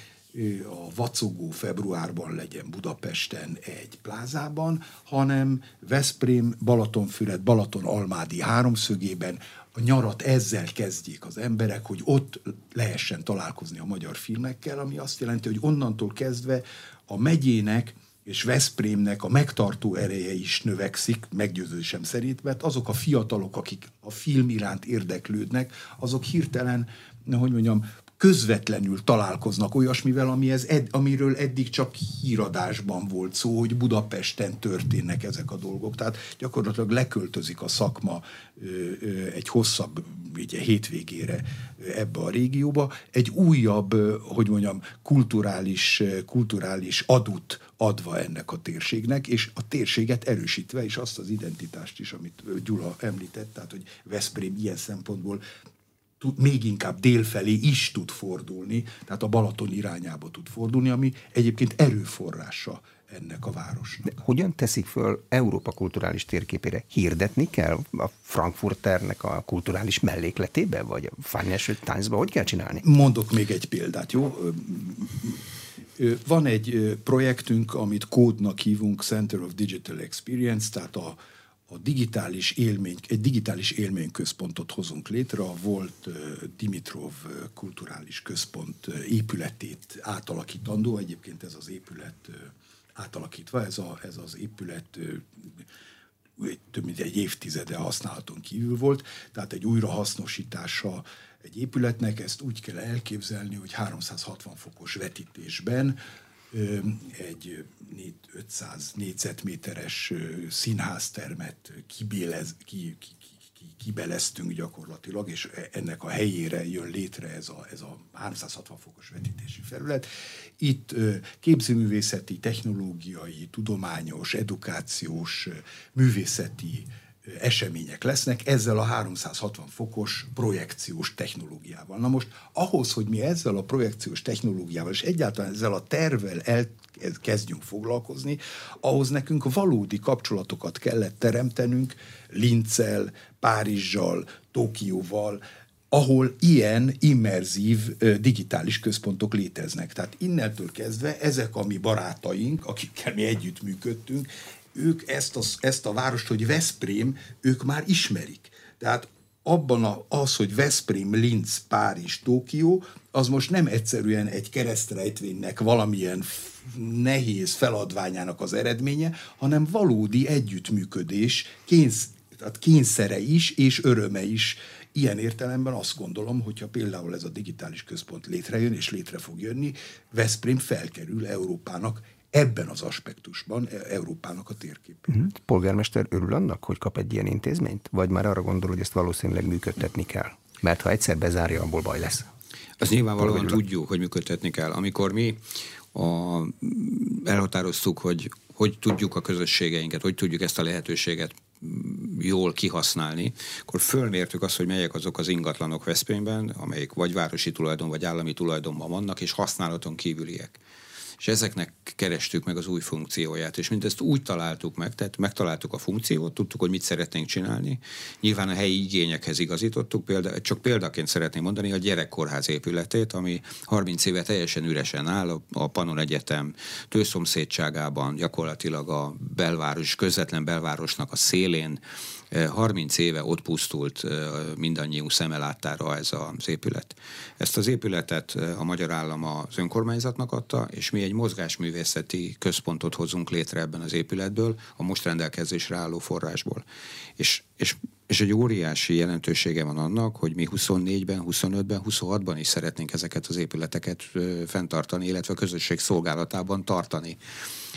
[0.63, 9.39] a vacogó februárban legyen Budapesten egy plázában, hanem Veszprém, Balatonfüred, Balaton-Almádi háromszögében
[9.73, 12.41] a nyarat ezzel kezdjék az emberek, hogy ott
[12.73, 16.61] lehessen találkozni a magyar filmekkel, ami azt jelenti, hogy onnantól kezdve
[17.05, 23.57] a megyének és Veszprémnek a megtartó ereje is növekszik, meggyőződésem szerint, mert azok a fiatalok,
[23.57, 26.87] akik a film iránt érdeklődnek, azok hirtelen,
[27.31, 33.75] hogy mondjam, közvetlenül találkoznak olyasmivel, ami ez ed, amiről eddig csak híradásban volt szó, hogy
[33.75, 35.95] Budapesten történnek ezek a dolgok.
[35.95, 38.21] Tehát gyakorlatilag leköltözik a szakma
[38.63, 38.67] ö,
[39.01, 40.03] ö, egy hosszabb
[40.35, 41.41] ugye, hétvégére
[41.95, 49.51] ebbe a régióba, egy újabb, hogy mondjam, kulturális, kulturális adut adva ennek a térségnek, és
[49.53, 54.77] a térséget erősítve, és azt az identitást is, amit Gyula említett, tehát hogy Veszprém ilyen
[54.77, 55.41] szempontból
[56.21, 61.73] tud, még inkább délfelé is tud fordulni, tehát a Balaton irányába tud fordulni, ami egyébként
[61.81, 62.81] erőforrása
[63.19, 64.05] ennek a városnak.
[64.05, 66.83] De hogyan teszik föl Európa kulturális térképére?
[66.87, 72.17] Hirdetni kell a Frankfurternek a kulturális mellékletébe, vagy a Financial Times-ba?
[72.17, 72.81] Hogy kell csinálni?
[72.83, 74.37] Mondok még egy példát, jó?
[76.27, 81.15] Van egy projektünk, amit kódnak hívunk Center of Digital Experience, tehát a,
[81.73, 86.09] a digitális élmény, egy digitális élményközpontot hozunk létre, a volt
[86.57, 87.13] Dimitrov
[87.53, 92.29] kulturális központ épületét átalakítandó, egyébként ez az épület
[92.93, 94.99] átalakítva, ez, a, ez az épület
[96.71, 101.03] több mint egy évtizede használaton kívül volt, tehát egy újrahasznosítása
[101.41, 105.97] egy épületnek, ezt úgy kell elképzelni, hogy 360 fokos vetítésben
[107.17, 107.65] egy
[108.33, 110.13] 500 négyzetméteres
[110.49, 117.49] színháztermet kibélez, ki, ki, ki, kibeleztünk gyakorlatilag, és e, ennek a helyére jön létre ez
[117.49, 120.05] a, ez a 360 fokos vetítési felület.
[120.57, 120.95] Itt
[121.39, 125.49] képzőművészeti, technológiai, tudományos, edukációs,
[125.93, 126.85] művészeti
[127.39, 131.97] események lesznek ezzel a 360 fokos projekciós technológiával.
[131.97, 136.41] Na most ahhoz, hogy mi ezzel a projekciós technológiával és egyáltalán ezzel a tervel
[137.01, 138.37] elkezdjünk foglalkozni,
[138.79, 141.93] ahhoz nekünk valódi kapcsolatokat kellett teremtenünk
[142.29, 145.43] Linccel, Párizsal, Tokióval,
[145.89, 149.93] ahol ilyen immerzív digitális központok léteznek.
[149.93, 154.27] Tehát innentől kezdve ezek a mi barátaink, akikkel mi együtt működtünk,
[154.73, 158.49] ők ezt a, ezt a várost, hogy Veszprém, ők már ismerik.
[158.77, 159.07] Tehát
[159.43, 166.23] abban a, az, hogy Veszprém, Linz, Párizs, Tokió, az most nem egyszerűen egy keresztrejtvénynek valamilyen
[166.77, 172.07] nehéz feladványának az eredménye, hanem valódi együttműködés, kénz,
[172.37, 174.57] tehát kényszere is és öröme is.
[174.91, 179.71] Ilyen értelemben azt gondolom, hogyha például ez a digitális központ létrejön és létre fog jönni,
[180.11, 182.01] Veszprém felkerül Európának
[182.31, 185.21] ebben az aspektusban e- Európának a térképében.
[185.21, 185.31] Uh-huh.
[185.45, 187.89] Polgármester örül annak, hogy kap egy ilyen intézményt?
[187.91, 190.31] Vagy már arra gondol, hogy ezt valószínűleg működtetni kell?
[190.61, 192.25] Mert ha egyszer bezárja, abból baj lesz.
[192.77, 194.71] Azt nyilvánvalóan tudjuk, hogy működtetni kell.
[194.71, 195.37] Amikor mi
[195.93, 196.39] a,
[197.23, 201.33] elhatároztuk, hogy hogy tudjuk a közösségeinket, hogy tudjuk ezt a lehetőséget
[202.19, 207.89] jól kihasználni, akkor fölmértük azt, hogy melyek azok az ingatlanok Veszprémben, amelyek vagy városi tulajdon,
[207.89, 210.59] vagy állami tulajdonban vannak, és használaton kívüliek
[211.21, 215.77] és ezeknek kerestük meg az új funkcióját, és mindezt úgy találtuk meg, tehát megtaláltuk a
[215.77, 217.79] funkciót, tudtuk, hogy mit szeretnénk csinálni.
[218.19, 224.05] Nyilván a helyi igényekhez igazítottuk, példa, csak példaként szeretném mondani a gyerekkórház épületét, ami 30
[224.05, 226.53] éve teljesen üresen áll, a Panon Egyetem
[226.89, 231.79] tőszomszédságában, gyakorlatilag a belváros, közvetlen belvárosnak a szélén,
[232.49, 234.03] 30 éve ott pusztult
[234.57, 236.95] mindannyiunk szemelátára ez az épület.
[237.37, 243.29] Ezt az épületet a magyar állam az önkormányzatnak adta, és mi egy mozgásművészeti központot hozunk
[243.29, 246.63] létre ebben az épületből, a most rendelkezésre álló forrásból.
[247.15, 247.75] És, és
[248.11, 253.35] és egy óriási jelentősége van annak, hogy mi 24-ben, 25-ben, 26-ban is szeretnénk ezeket az
[253.35, 254.03] épületeket
[254.47, 257.17] fenntartani, illetve a közösség szolgálatában tartani.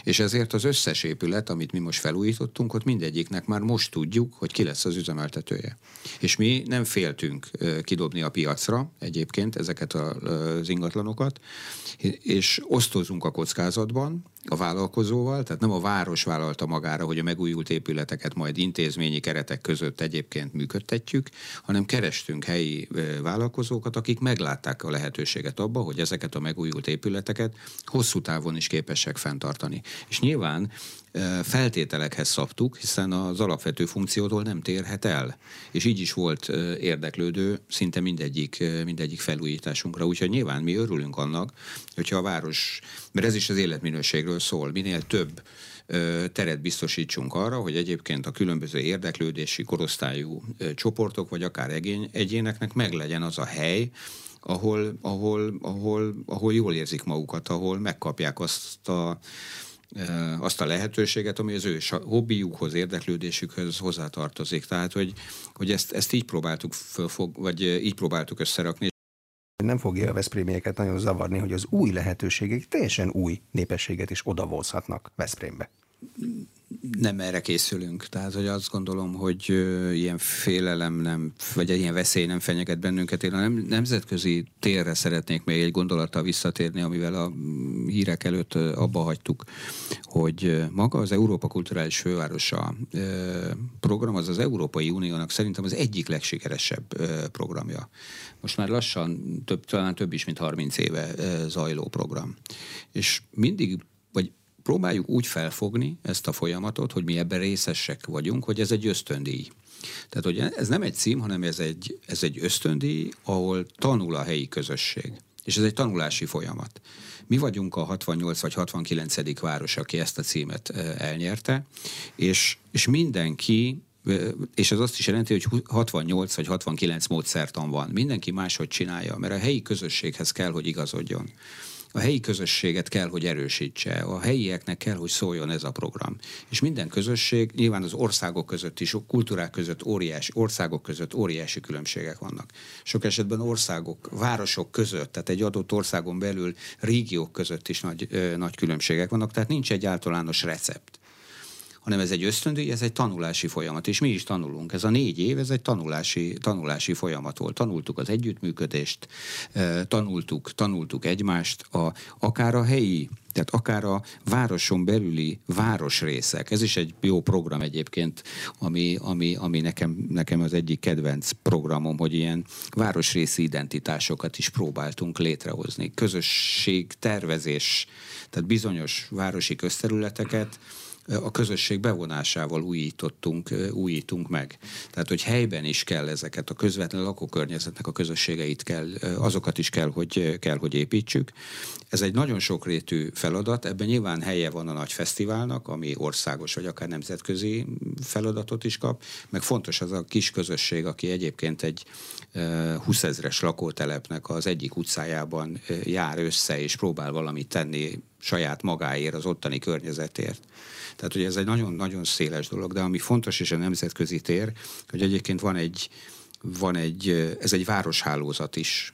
[0.04, 4.52] És ezért az összes épület, amit mi most felújítottunk, ott mindegyiknek már most tudjuk, hogy
[4.52, 5.78] ki lesz az üzemeltetője.
[6.20, 7.50] És mi nem féltünk
[7.82, 11.40] kidobni a piacra egyébként ezeket az ingatlanokat,
[12.22, 17.70] és osztozunk a kockázatban a vállalkozóval, tehát nem a város vállalta magára, hogy a megújult
[17.70, 21.28] épületeket majd intézményi keretek között egyébként működtetjük,
[21.62, 22.88] hanem kerestünk helyi
[23.22, 27.54] vállalkozókat, akik meglátták a lehetőséget abba, hogy ezeket a megújult épületeket
[27.84, 29.82] hosszú távon is képesek fenntartani.
[30.08, 30.70] És nyilván
[31.42, 35.36] feltételekhez szabtuk, hiszen az alapvető funkciótól nem térhet el.
[35.70, 36.48] És így is volt
[36.80, 40.06] érdeklődő szinte mindegyik, mindegyik felújításunkra.
[40.06, 41.52] Úgyhogy nyilván mi örülünk annak,
[41.94, 42.80] hogyha a város,
[43.12, 45.42] mert ez is az életminőségről szól, minél több
[46.32, 50.42] teret biztosítsunk arra, hogy egyébként a különböző érdeklődési korosztályú
[50.74, 53.90] csoportok, vagy akár egyén, egyéneknek meglegyen az a hely,
[54.40, 59.18] ahol, ahol, ahol, ahol jól érzik magukat, ahol megkapják azt a
[60.40, 64.64] azt a lehetőséget, ami az ő hobbiukhoz, érdeklődésükhöz hozzátartozik.
[64.64, 65.12] Tehát, hogy,
[65.54, 68.88] hogy ezt, ezt így próbáltuk fölfog, vagy így próbáltuk összerakni.
[69.64, 75.12] Nem fogja a Veszprémieket nagyon zavarni, hogy az új lehetőségek teljesen új népességet is odavozhatnak
[75.16, 75.70] Veszprémbe
[76.98, 78.06] nem erre készülünk.
[78.06, 79.48] Tehát, hogy azt gondolom, hogy
[79.92, 83.22] ilyen félelem nem, vagy egy ilyen veszély nem fenyeget bennünket.
[83.22, 87.32] Én a nem, nemzetközi térre szeretnék még egy gondolattal visszatérni, amivel a
[87.86, 89.44] hírek előtt abba hagytuk,
[90.02, 92.74] hogy maga az Európa Kulturális Fővárosa
[93.80, 96.84] program, az az Európai Uniónak szerintem az egyik legsikeresebb
[97.30, 97.88] programja.
[98.40, 101.14] Most már lassan több, talán több is, mint 30 éve
[101.48, 102.34] zajló program.
[102.92, 103.78] És mindig,
[104.64, 109.48] próbáljuk úgy felfogni ezt a folyamatot, hogy mi ebben részesek vagyunk, hogy ez egy ösztöndíj.
[110.08, 114.22] Tehát, hogy ez nem egy cím, hanem ez egy, ez egy ösztöndíj, ahol tanul a
[114.22, 115.12] helyi közösség.
[115.44, 116.80] És ez egy tanulási folyamat.
[117.26, 119.40] Mi vagyunk a 68 vagy 69.
[119.40, 121.66] város, aki ezt a címet elnyerte,
[122.16, 123.82] és, és mindenki
[124.54, 127.90] és ez azt is jelenti, hogy 68 vagy 69 módszertan van.
[127.92, 131.30] Mindenki máshogy csinálja, mert a helyi közösséghez kell, hogy igazodjon
[131.96, 136.16] a helyi közösséget kell, hogy erősítse, a helyieknek kell, hogy szóljon ez a program.
[136.48, 142.18] És minden közösség, nyilván az országok között is, kultúrák között óriási, országok között óriási különbségek
[142.18, 142.50] vannak.
[142.82, 148.36] Sok esetben országok, városok között, tehát egy adott országon belül régiók között is nagy, ö,
[148.36, 150.98] nagy különbségek vannak, tehát nincs egy általános recept
[151.84, 154.72] hanem ez egy ösztöndíj, ez egy tanulási folyamat, és mi is tanulunk.
[154.72, 157.54] Ez a négy év, ez egy tanulási, tanulási folyamat volt.
[157.54, 159.08] Tanultuk az együttműködést,
[159.88, 166.76] tanultuk, tanultuk egymást, a, akár a helyi tehát akár a városon belüli városrészek, ez is
[166.76, 168.22] egy jó program egyébként,
[168.58, 172.44] ami, ami, ami nekem, nekem az egyik kedvenc programom, hogy ilyen
[172.76, 175.92] városrészi identitásokat is próbáltunk létrehozni.
[175.94, 177.86] Közösség, tervezés,
[178.30, 180.58] tehát bizonyos városi közterületeket,
[181.06, 184.58] a közösség bevonásával újítottunk, újítunk meg.
[184.90, 188.88] Tehát, hogy helyben is kell ezeket a közvetlen lakókörnyezetnek a közösségeit kell,
[189.18, 191.32] azokat is kell, hogy, kell, hogy építsük.
[191.88, 196.66] Ez egy nagyon sokrétű feladat, ebben nyilván helye van a nagy fesztiválnak, ami országos vagy
[196.66, 197.66] akár nemzetközi
[198.02, 201.84] feladatot is kap, meg fontos az a kis közösség, aki egyébként egy
[202.84, 209.26] 20 ezres lakótelepnek az egyik utcájában jár össze, és próbál valamit tenni saját magáért, az
[209.26, 210.40] ottani környezetért.
[210.96, 214.52] Tehát, hogy ez egy nagyon-nagyon széles dolog, de ami fontos és a nemzetközi tér,
[214.88, 215.88] hogy egyébként van egy,
[216.40, 218.93] van egy ez egy városhálózat is.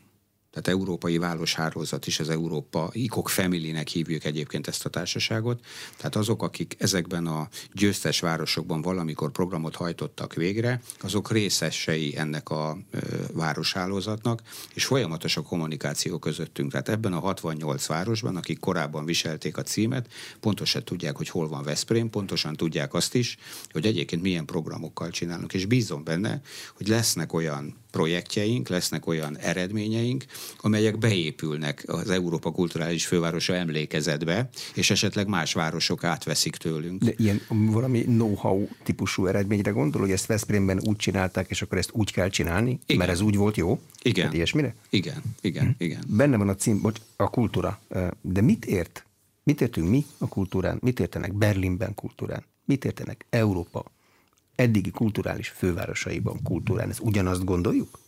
[0.50, 5.64] Tehát Európai Városhálózat is, az Európa IKOK Family-nek hívjuk egyébként ezt a társaságot.
[5.96, 12.78] Tehát azok, akik ezekben a győztes városokban valamikor programot hajtottak végre, azok részesei ennek a
[12.90, 12.98] ö,
[13.32, 14.42] városhálózatnak,
[14.74, 16.70] és folyamatos a kommunikáció közöttünk.
[16.70, 21.62] Tehát ebben a 68 városban, akik korábban viselték a címet, pontosan tudják, hogy hol van
[21.62, 23.36] Veszprém, pontosan tudják azt is,
[23.72, 26.40] hogy egyébként milyen programokkal csinálunk, és bízom benne,
[26.76, 30.24] hogy lesznek olyan projektjeink, lesznek olyan eredményeink,
[30.60, 37.02] amelyek beépülnek az Európa Kulturális Fővárosa emlékezetbe, és esetleg más városok átveszik tőlünk.
[37.02, 41.90] De ilyen valami know-how típusú eredményre gondol, hogy ezt Veszprémben úgy csinálták, és akkor ezt
[41.92, 42.96] úgy kell csinálni, igen.
[42.96, 43.80] mert ez úgy volt jó?
[44.02, 44.24] Igen.
[44.24, 44.74] Hát ilyesmire?
[44.90, 45.84] Igen, igen, hm.
[45.84, 46.04] igen.
[46.06, 47.80] Benne van a cím, bocs, a kultúra.
[48.20, 49.04] De mit ért?
[49.42, 50.78] Mit értünk mi a kultúrán?
[50.80, 52.44] Mit értenek Berlinben kultúrán?
[52.64, 53.84] Mit értenek Európa
[54.54, 56.90] eddigi kulturális fővárosaiban kultúrán.
[56.90, 57.98] Ezt ugyanazt gondoljuk?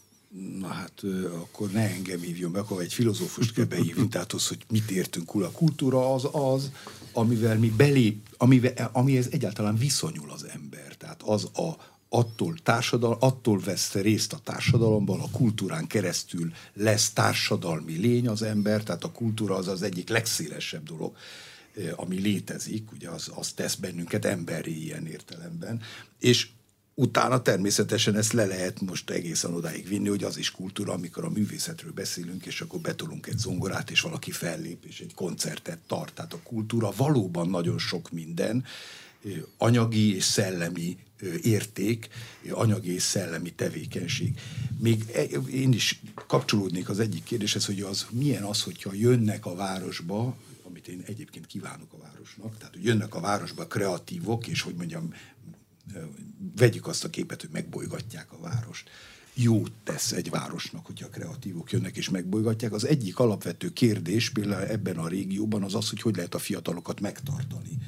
[0.59, 1.03] Na hát
[1.35, 5.35] akkor ne engem hívjon be, akkor egy filozófust kell behívni, tehát az, hogy mit értünk
[5.35, 6.71] a kultúra, az az,
[7.13, 10.97] amivel mi belép, amivel, amihez egyáltalán viszonyul az ember.
[10.97, 11.77] Tehát az a,
[12.09, 18.83] attól, társadal, attól vesz részt a társadalomban, a kultúrán keresztül lesz társadalmi lény az ember,
[18.83, 21.17] tehát a kultúra az az egyik legszélesebb dolog,
[21.97, 25.81] ami létezik, ugye az, az tesz bennünket emberi ilyen értelemben,
[26.19, 26.49] és
[26.95, 31.31] utána természetesen ezt le lehet most egészen odáig vinni, hogy az is kultúra, amikor a
[31.31, 36.15] művészetről beszélünk, és akkor betolunk egy zongorát, és valaki fellép, és egy koncertet tart.
[36.15, 38.65] Tehát a kultúra valóban nagyon sok minden,
[39.57, 40.97] anyagi és szellemi
[41.43, 42.09] érték,
[42.51, 44.41] anyagi és szellemi tevékenység.
[44.79, 49.55] Még e, én is kapcsolódnék az egyik kérdéshez, hogy az milyen az, hogyha jönnek a
[49.55, 50.37] városba
[50.89, 55.15] amit én egyébként kívánok a városnak, tehát hogy jönnek a városba kreatívok, és hogy mondjam,
[56.57, 58.91] vegyük azt a képet, hogy megbolygatják a várost.
[59.35, 62.73] Jót tesz egy városnak, hogyha kreatívok jönnek és megbolygatják.
[62.73, 67.01] Az egyik alapvető kérdés például ebben a régióban az az, hogy hogy lehet a fiatalokat
[67.01, 67.79] megtartani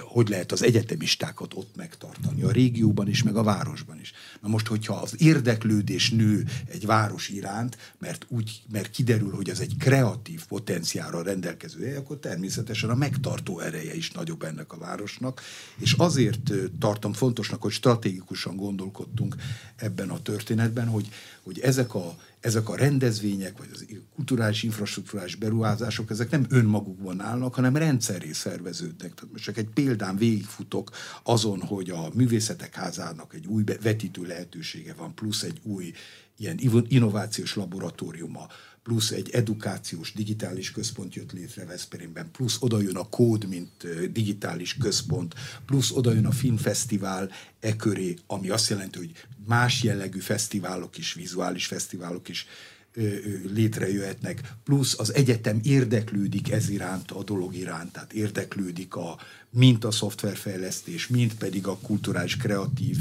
[0.00, 4.12] hogy lehet az egyetemistákat ott megtartani, a régióban is, meg a városban is.
[4.40, 9.60] Na most, hogyha az érdeklődés nő egy város iránt, mert, úgy, mert kiderül, hogy ez
[9.60, 15.40] egy kreatív potenciálra rendelkező hely, akkor természetesen a megtartó ereje is nagyobb ennek a városnak,
[15.78, 19.36] és azért tartom fontosnak, hogy stratégikusan gondolkodtunk
[19.76, 21.08] ebben a történetben, hogy,
[21.42, 27.54] hogy ezek a ezek a rendezvények, vagy az kulturális infrastruktúrális beruházások, ezek nem önmagukban állnak,
[27.54, 29.14] hanem rendszeré szerveződnek.
[29.14, 30.90] Tehát most csak egy példán végigfutok
[31.22, 35.92] azon, hogy a művészetek házának egy új vetítő lehetősége van, plusz egy új
[36.36, 36.58] ilyen
[36.88, 38.46] innovációs laboratóriuma,
[38.86, 44.76] plusz egy edukációs digitális központ jött létre Veszprémben, plusz oda jön a kód, mint digitális
[44.76, 49.12] központ, plusz oda jön a filmfesztivál e köré, ami azt jelenti, hogy
[49.46, 52.46] más jellegű fesztiválok is, vizuális fesztiválok is
[53.54, 59.18] létrejöhetnek, plusz az egyetem érdeklődik ez iránt, a dolog iránt, tehát érdeklődik a,
[59.50, 62.96] mint a szoftverfejlesztés, mint pedig a kulturális, kreatív,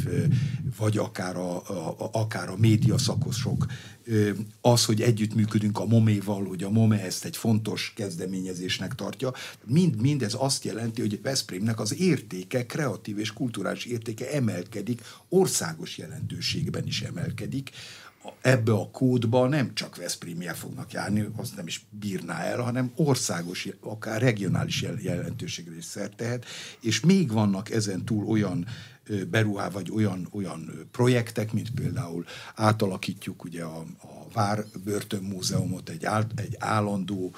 [0.77, 3.65] vagy akár a, a, akár a média szakosok.
[4.61, 9.33] Az, hogy együttműködünk a MOME-val, hogy a MOME ezt egy fontos kezdeményezésnek tartja,
[9.65, 16.85] mind, mindez azt jelenti, hogy Veszprémnek az értéke, kreatív és kulturális értéke emelkedik, országos jelentőségben
[16.87, 17.71] is emelkedik,
[18.41, 23.67] ebbe a kódba nem csak Veszprémiel fognak járni, az nem is bírná el, hanem országos,
[23.79, 26.45] akár regionális jelentőségre is szert tehet,
[26.79, 28.65] és még vannak ezen túl olyan
[29.29, 36.25] beruhá, vagy olyan, olyan projektek, mint például átalakítjuk ugye a, a Vár Börtönmúzeumot egy, áll,
[36.35, 37.35] egy állandó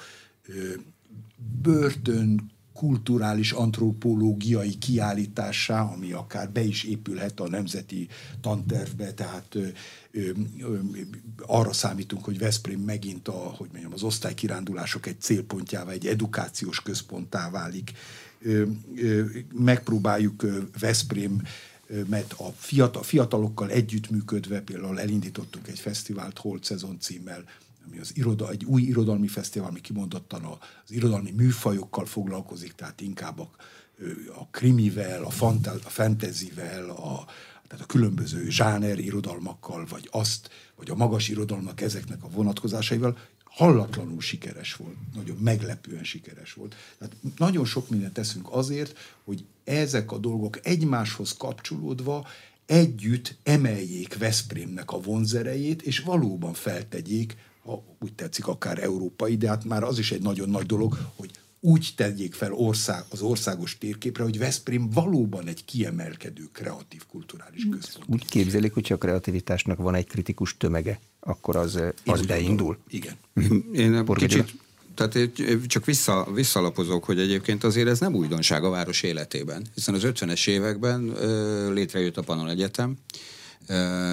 [1.62, 8.08] börtön kulturális antropológiai kiállítássá, ami akár be is épülhet a nemzeti
[8.40, 9.66] tantervbe, tehát ö,
[10.10, 10.78] ö, ö,
[11.46, 17.50] arra számítunk, hogy Veszprém megint a, hogy mondjam, az osztálykirándulások egy célpontjává, egy edukációs központtá
[17.50, 17.92] válik.
[18.42, 18.64] Ö,
[18.96, 20.46] ö, megpróbáljuk
[20.78, 21.42] Veszprém
[22.08, 27.44] mert a fiatal, fiatalokkal együttműködve például elindítottunk egy fesztivált Holt Szezon címmel,
[27.88, 33.38] ami az iroda, egy új irodalmi fesztivál, ami kimondottan az irodalmi műfajokkal foglalkozik, tehát inkább
[33.38, 33.50] a,
[34.38, 37.24] a krimivel, a, fanta, a fantasyvel, a,
[37.68, 44.20] tehát a különböző zsáner irodalmakkal, vagy azt, vagy a magas irodalmak ezeknek a vonatkozásaival, hallatlanul
[44.20, 46.74] sikeres volt, nagyon meglepően sikeres volt.
[46.98, 52.26] Tehát nagyon sok mindent teszünk azért, hogy ezek a dolgok egymáshoz kapcsolódva
[52.66, 57.36] együtt emeljék Veszprémnek a vonzerejét, és valóban feltegyék
[57.68, 61.30] ha úgy tetszik, akár európai, de hát már az is egy nagyon nagy dolog, hogy
[61.60, 68.08] úgy tegyék fel ország, az országos térképre, hogy Veszprém valóban egy kiemelkedő kreatív kulturális központ.
[68.08, 72.78] Úgy képzelik, hogyha a kreativitásnak van egy kritikus tömege, akkor az, az beindul.
[72.88, 73.14] Igen.
[73.72, 74.54] Én kicsit
[74.94, 75.30] tehát
[75.66, 80.48] csak vissza, visszalapozok, hogy egyébként azért ez nem újdonság a város életében, hiszen az 50-es
[80.48, 81.12] években
[81.72, 82.96] létrejött a Panon Egyetem,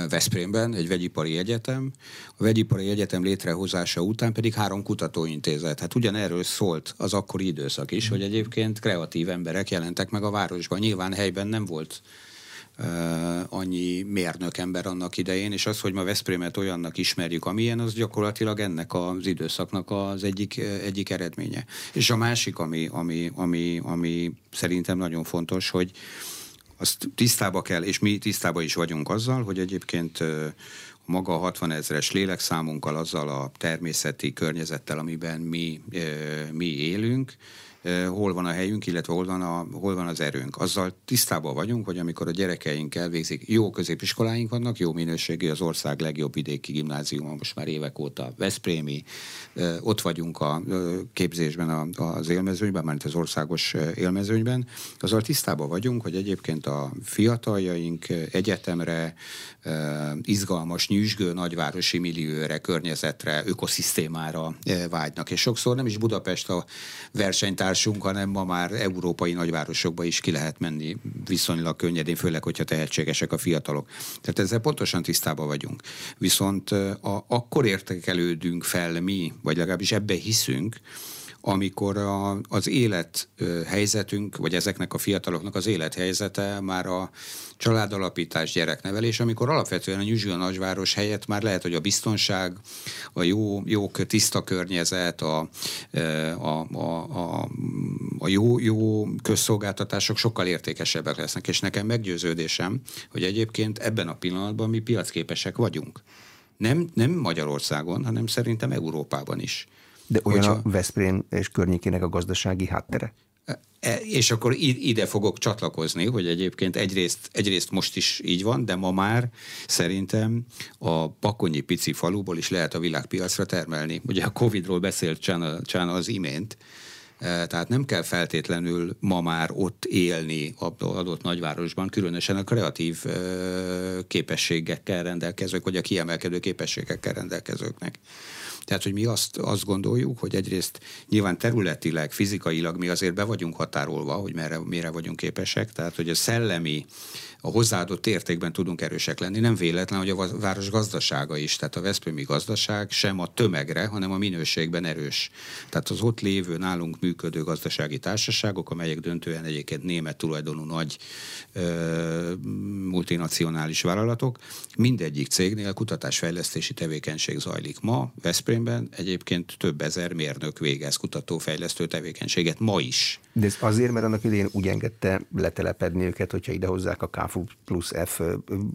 [0.09, 1.91] Veszprémben, egy vegyipari egyetem.
[2.37, 5.79] A vegyipari egyetem létrehozása után pedig három kutatóintézet.
[5.79, 10.79] Hát ugyanerről szólt az akkori időszak is, hogy egyébként kreatív emberek jelentek meg a városban.
[10.79, 12.01] Nyilván helyben nem volt
[13.49, 18.59] annyi mérnök ember annak idején, és az, hogy ma Veszprémet olyannak ismerjük, amilyen, az gyakorlatilag
[18.59, 21.65] ennek az időszaknak az egyik, egyik eredménye.
[21.93, 25.91] És a másik, ami, ami, ami, ami szerintem nagyon fontos, hogy
[26.77, 30.23] azt tisztába kell, és mi tisztába is vagyunk azzal, hogy egyébként
[31.05, 35.81] maga a 60 ezeres lélekszámunkkal, azzal a természeti környezettel, amiben mi,
[36.51, 37.35] mi élünk,
[38.07, 40.57] hol van a helyünk, illetve hol van, a, hol van az erőnk.
[40.57, 45.99] Azzal tisztában vagyunk, hogy amikor a gyerekeink elvégzik, jó középiskoláink vannak, jó minőségű, az ország
[45.99, 49.03] legjobb vidéki gimnáziuma, most már évek óta Veszprémi,
[49.79, 50.61] ott vagyunk a
[51.13, 54.67] képzésben, az élmezőnyben, mert az országos élmezőnyben,
[54.99, 59.13] azzal tisztában vagyunk, hogy egyébként a fiataljaink egyetemre,
[60.21, 64.55] izgalmas, nyűsgő nagyvárosi millióre, környezetre, ökoszisztémára
[64.89, 65.31] vágynak.
[65.31, 66.65] És sokszor nem is Budapest a
[67.75, 70.97] versenytársunk, hanem ma már európai nagyvárosokba is ki lehet menni
[71.27, 73.87] viszonylag könnyedén, főleg, hogyha tehetségesek a fiatalok.
[74.21, 75.81] Tehát ezzel pontosan tisztában vagyunk.
[76.17, 80.75] Viszont a, akkor értekelődünk fel mi, vagy legalábbis ebbe hiszünk,
[81.47, 83.27] amikor a, az élet
[83.65, 87.09] helyzetünk, vagy ezeknek a fiataloknak az élethelyzete már a
[87.57, 92.57] családalapítás, gyereknevelés, amikor alapvetően a nyüzső nagyváros helyett már lehet, hogy a biztonság,
[93.13, 95.49] a jó, jó tiszta környezet, a,
[96.37, 97.49] a, a, a,
[98.19, 102.81] a jó, jó közszolgáltatások sokkal értékesebbek lesznek, és nekem meggyőződésem,
[103.11, 106.01] hogy egyébként ebben a pillanatban mi piacképesek vagyunk.
[106.57, 109.67] Nem, nem Magyarországon, hanem szerintem Európában is.
[110.07, 110.61] De olyan Hogyha...
[110.63, 113.13] a Veszprém és környékének a gazdasági háttere?
[113.79, 118.75] E, és akkor ide fogok csatlakozni, hogy egyébként egyrészt, egyrészt most is így van, de
[118.75, 119.29] ma már
[119.67, 120.45] szerintem
[120.77, 124.01] a pakonyi pici faluból is lehet a világpiacra termelni.
[124.07, 125.19] Ugye a Covid-ról beszélt
[125.63, 126.57] Csán az imént,
[127.19, 133.11] e, tehát nem kell feltétlenül ma már ott élni adott nagyvárosban, különösen a kreatív e,
[134.07, 137.99] képességekkel rendelkezők, vagy a kiemelkedő képességekkel rendelkezőknek.
[138.65, 143.55] Tehát, hogy mi azt, azt gondoljuk, hogy egyrészt nyilván területileg, fizikailag mi azért be vagyunk
[143.55, 146.85] határolva, hogy merre, mire vagyunk képesek, tehát, hogy a szellemi
[147.45, 149.39] a hozzáadott értékben tudunk erősek lenni.
[149.39, 154.11] Nem véletlen, hogy a város gazdasága is, tehát a Veszprémi gazdaság sem a tömegre, hanem
[154.11, 155.29] a minőségben erős.
[155.69, 160.97] Tehát az ott lévő, nálunk működő gazdasági társaságok, amelyek döntően egyébként német tulajdonú nagy
[161.53, 162.33] ö,
[162.89, 164.37] multinacionális vállalatok,
[164.77, 167.79] mindegyik cégnél kutatásfejlesztési tevékenység zajlik.
[167.79, 173.19] Ma Veszprémben egyébként több ezer mérnök végez kutatófejlesztő tevékenységet ma is.
[173.39, 177.91] De ez azért, mert annak idején úgy engedte letelepedni őket, hogyha idehozzák a KFU plusz
[178.05, 178.21] F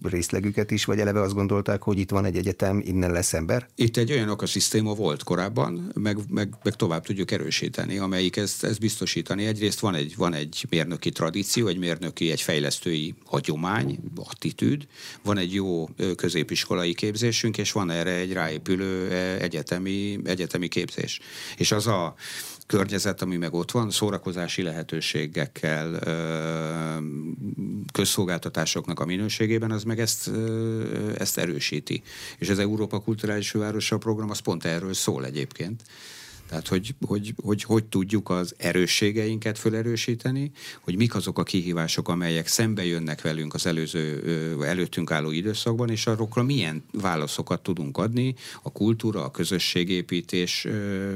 [0.03, 3.67] részlegüket is, vagy eleve azt gondolták, hogy itt van egy egyetem, innen lesz ember?
[3.75, 8.81] Itt egy olyan okoszisztéma volt korábban, meg, meg, meg tovább tudjuk erősíteni, amelyik ezt, ezt
[8.81, 9.47] biztosítani.
[9.47, 14.87] Egyrészt van egy, van egy mérnöki tradíció, egy mérnöki, egy fejlesztői hagyomány, attitűd,
[15.23, 21.21] van egy jó középiskolai képzésünk, és van erre egy ráépülő egyetemi, egyetemi képzés.
[21.57, 22.15] És az a
[22.71, 25.99] környezet, ami meg ott van, szórakozási lehetőségekkel,
[27.93, 30.31] közszolgáltatásoknak a minőségében, az meg ezt,
[31.19, 32.03] ezt erősíti.
[32.39, 35.83] És az Európa Kulturális Fővárosa program az pont erről szól egyébként.
[36.51, 42.47] Tehát, hogy hogy, hogy hogy tudjuk az erősségeinket felerősíteni, hogy mik azok a kihívások, amelyek
[42.47, 44.23] szembe jönnek velünk az előző,
[44.63, 50.67] előttünk álló időszakban, és arról milyen válaszokat tudunk adni a kultúra, a közösségépítés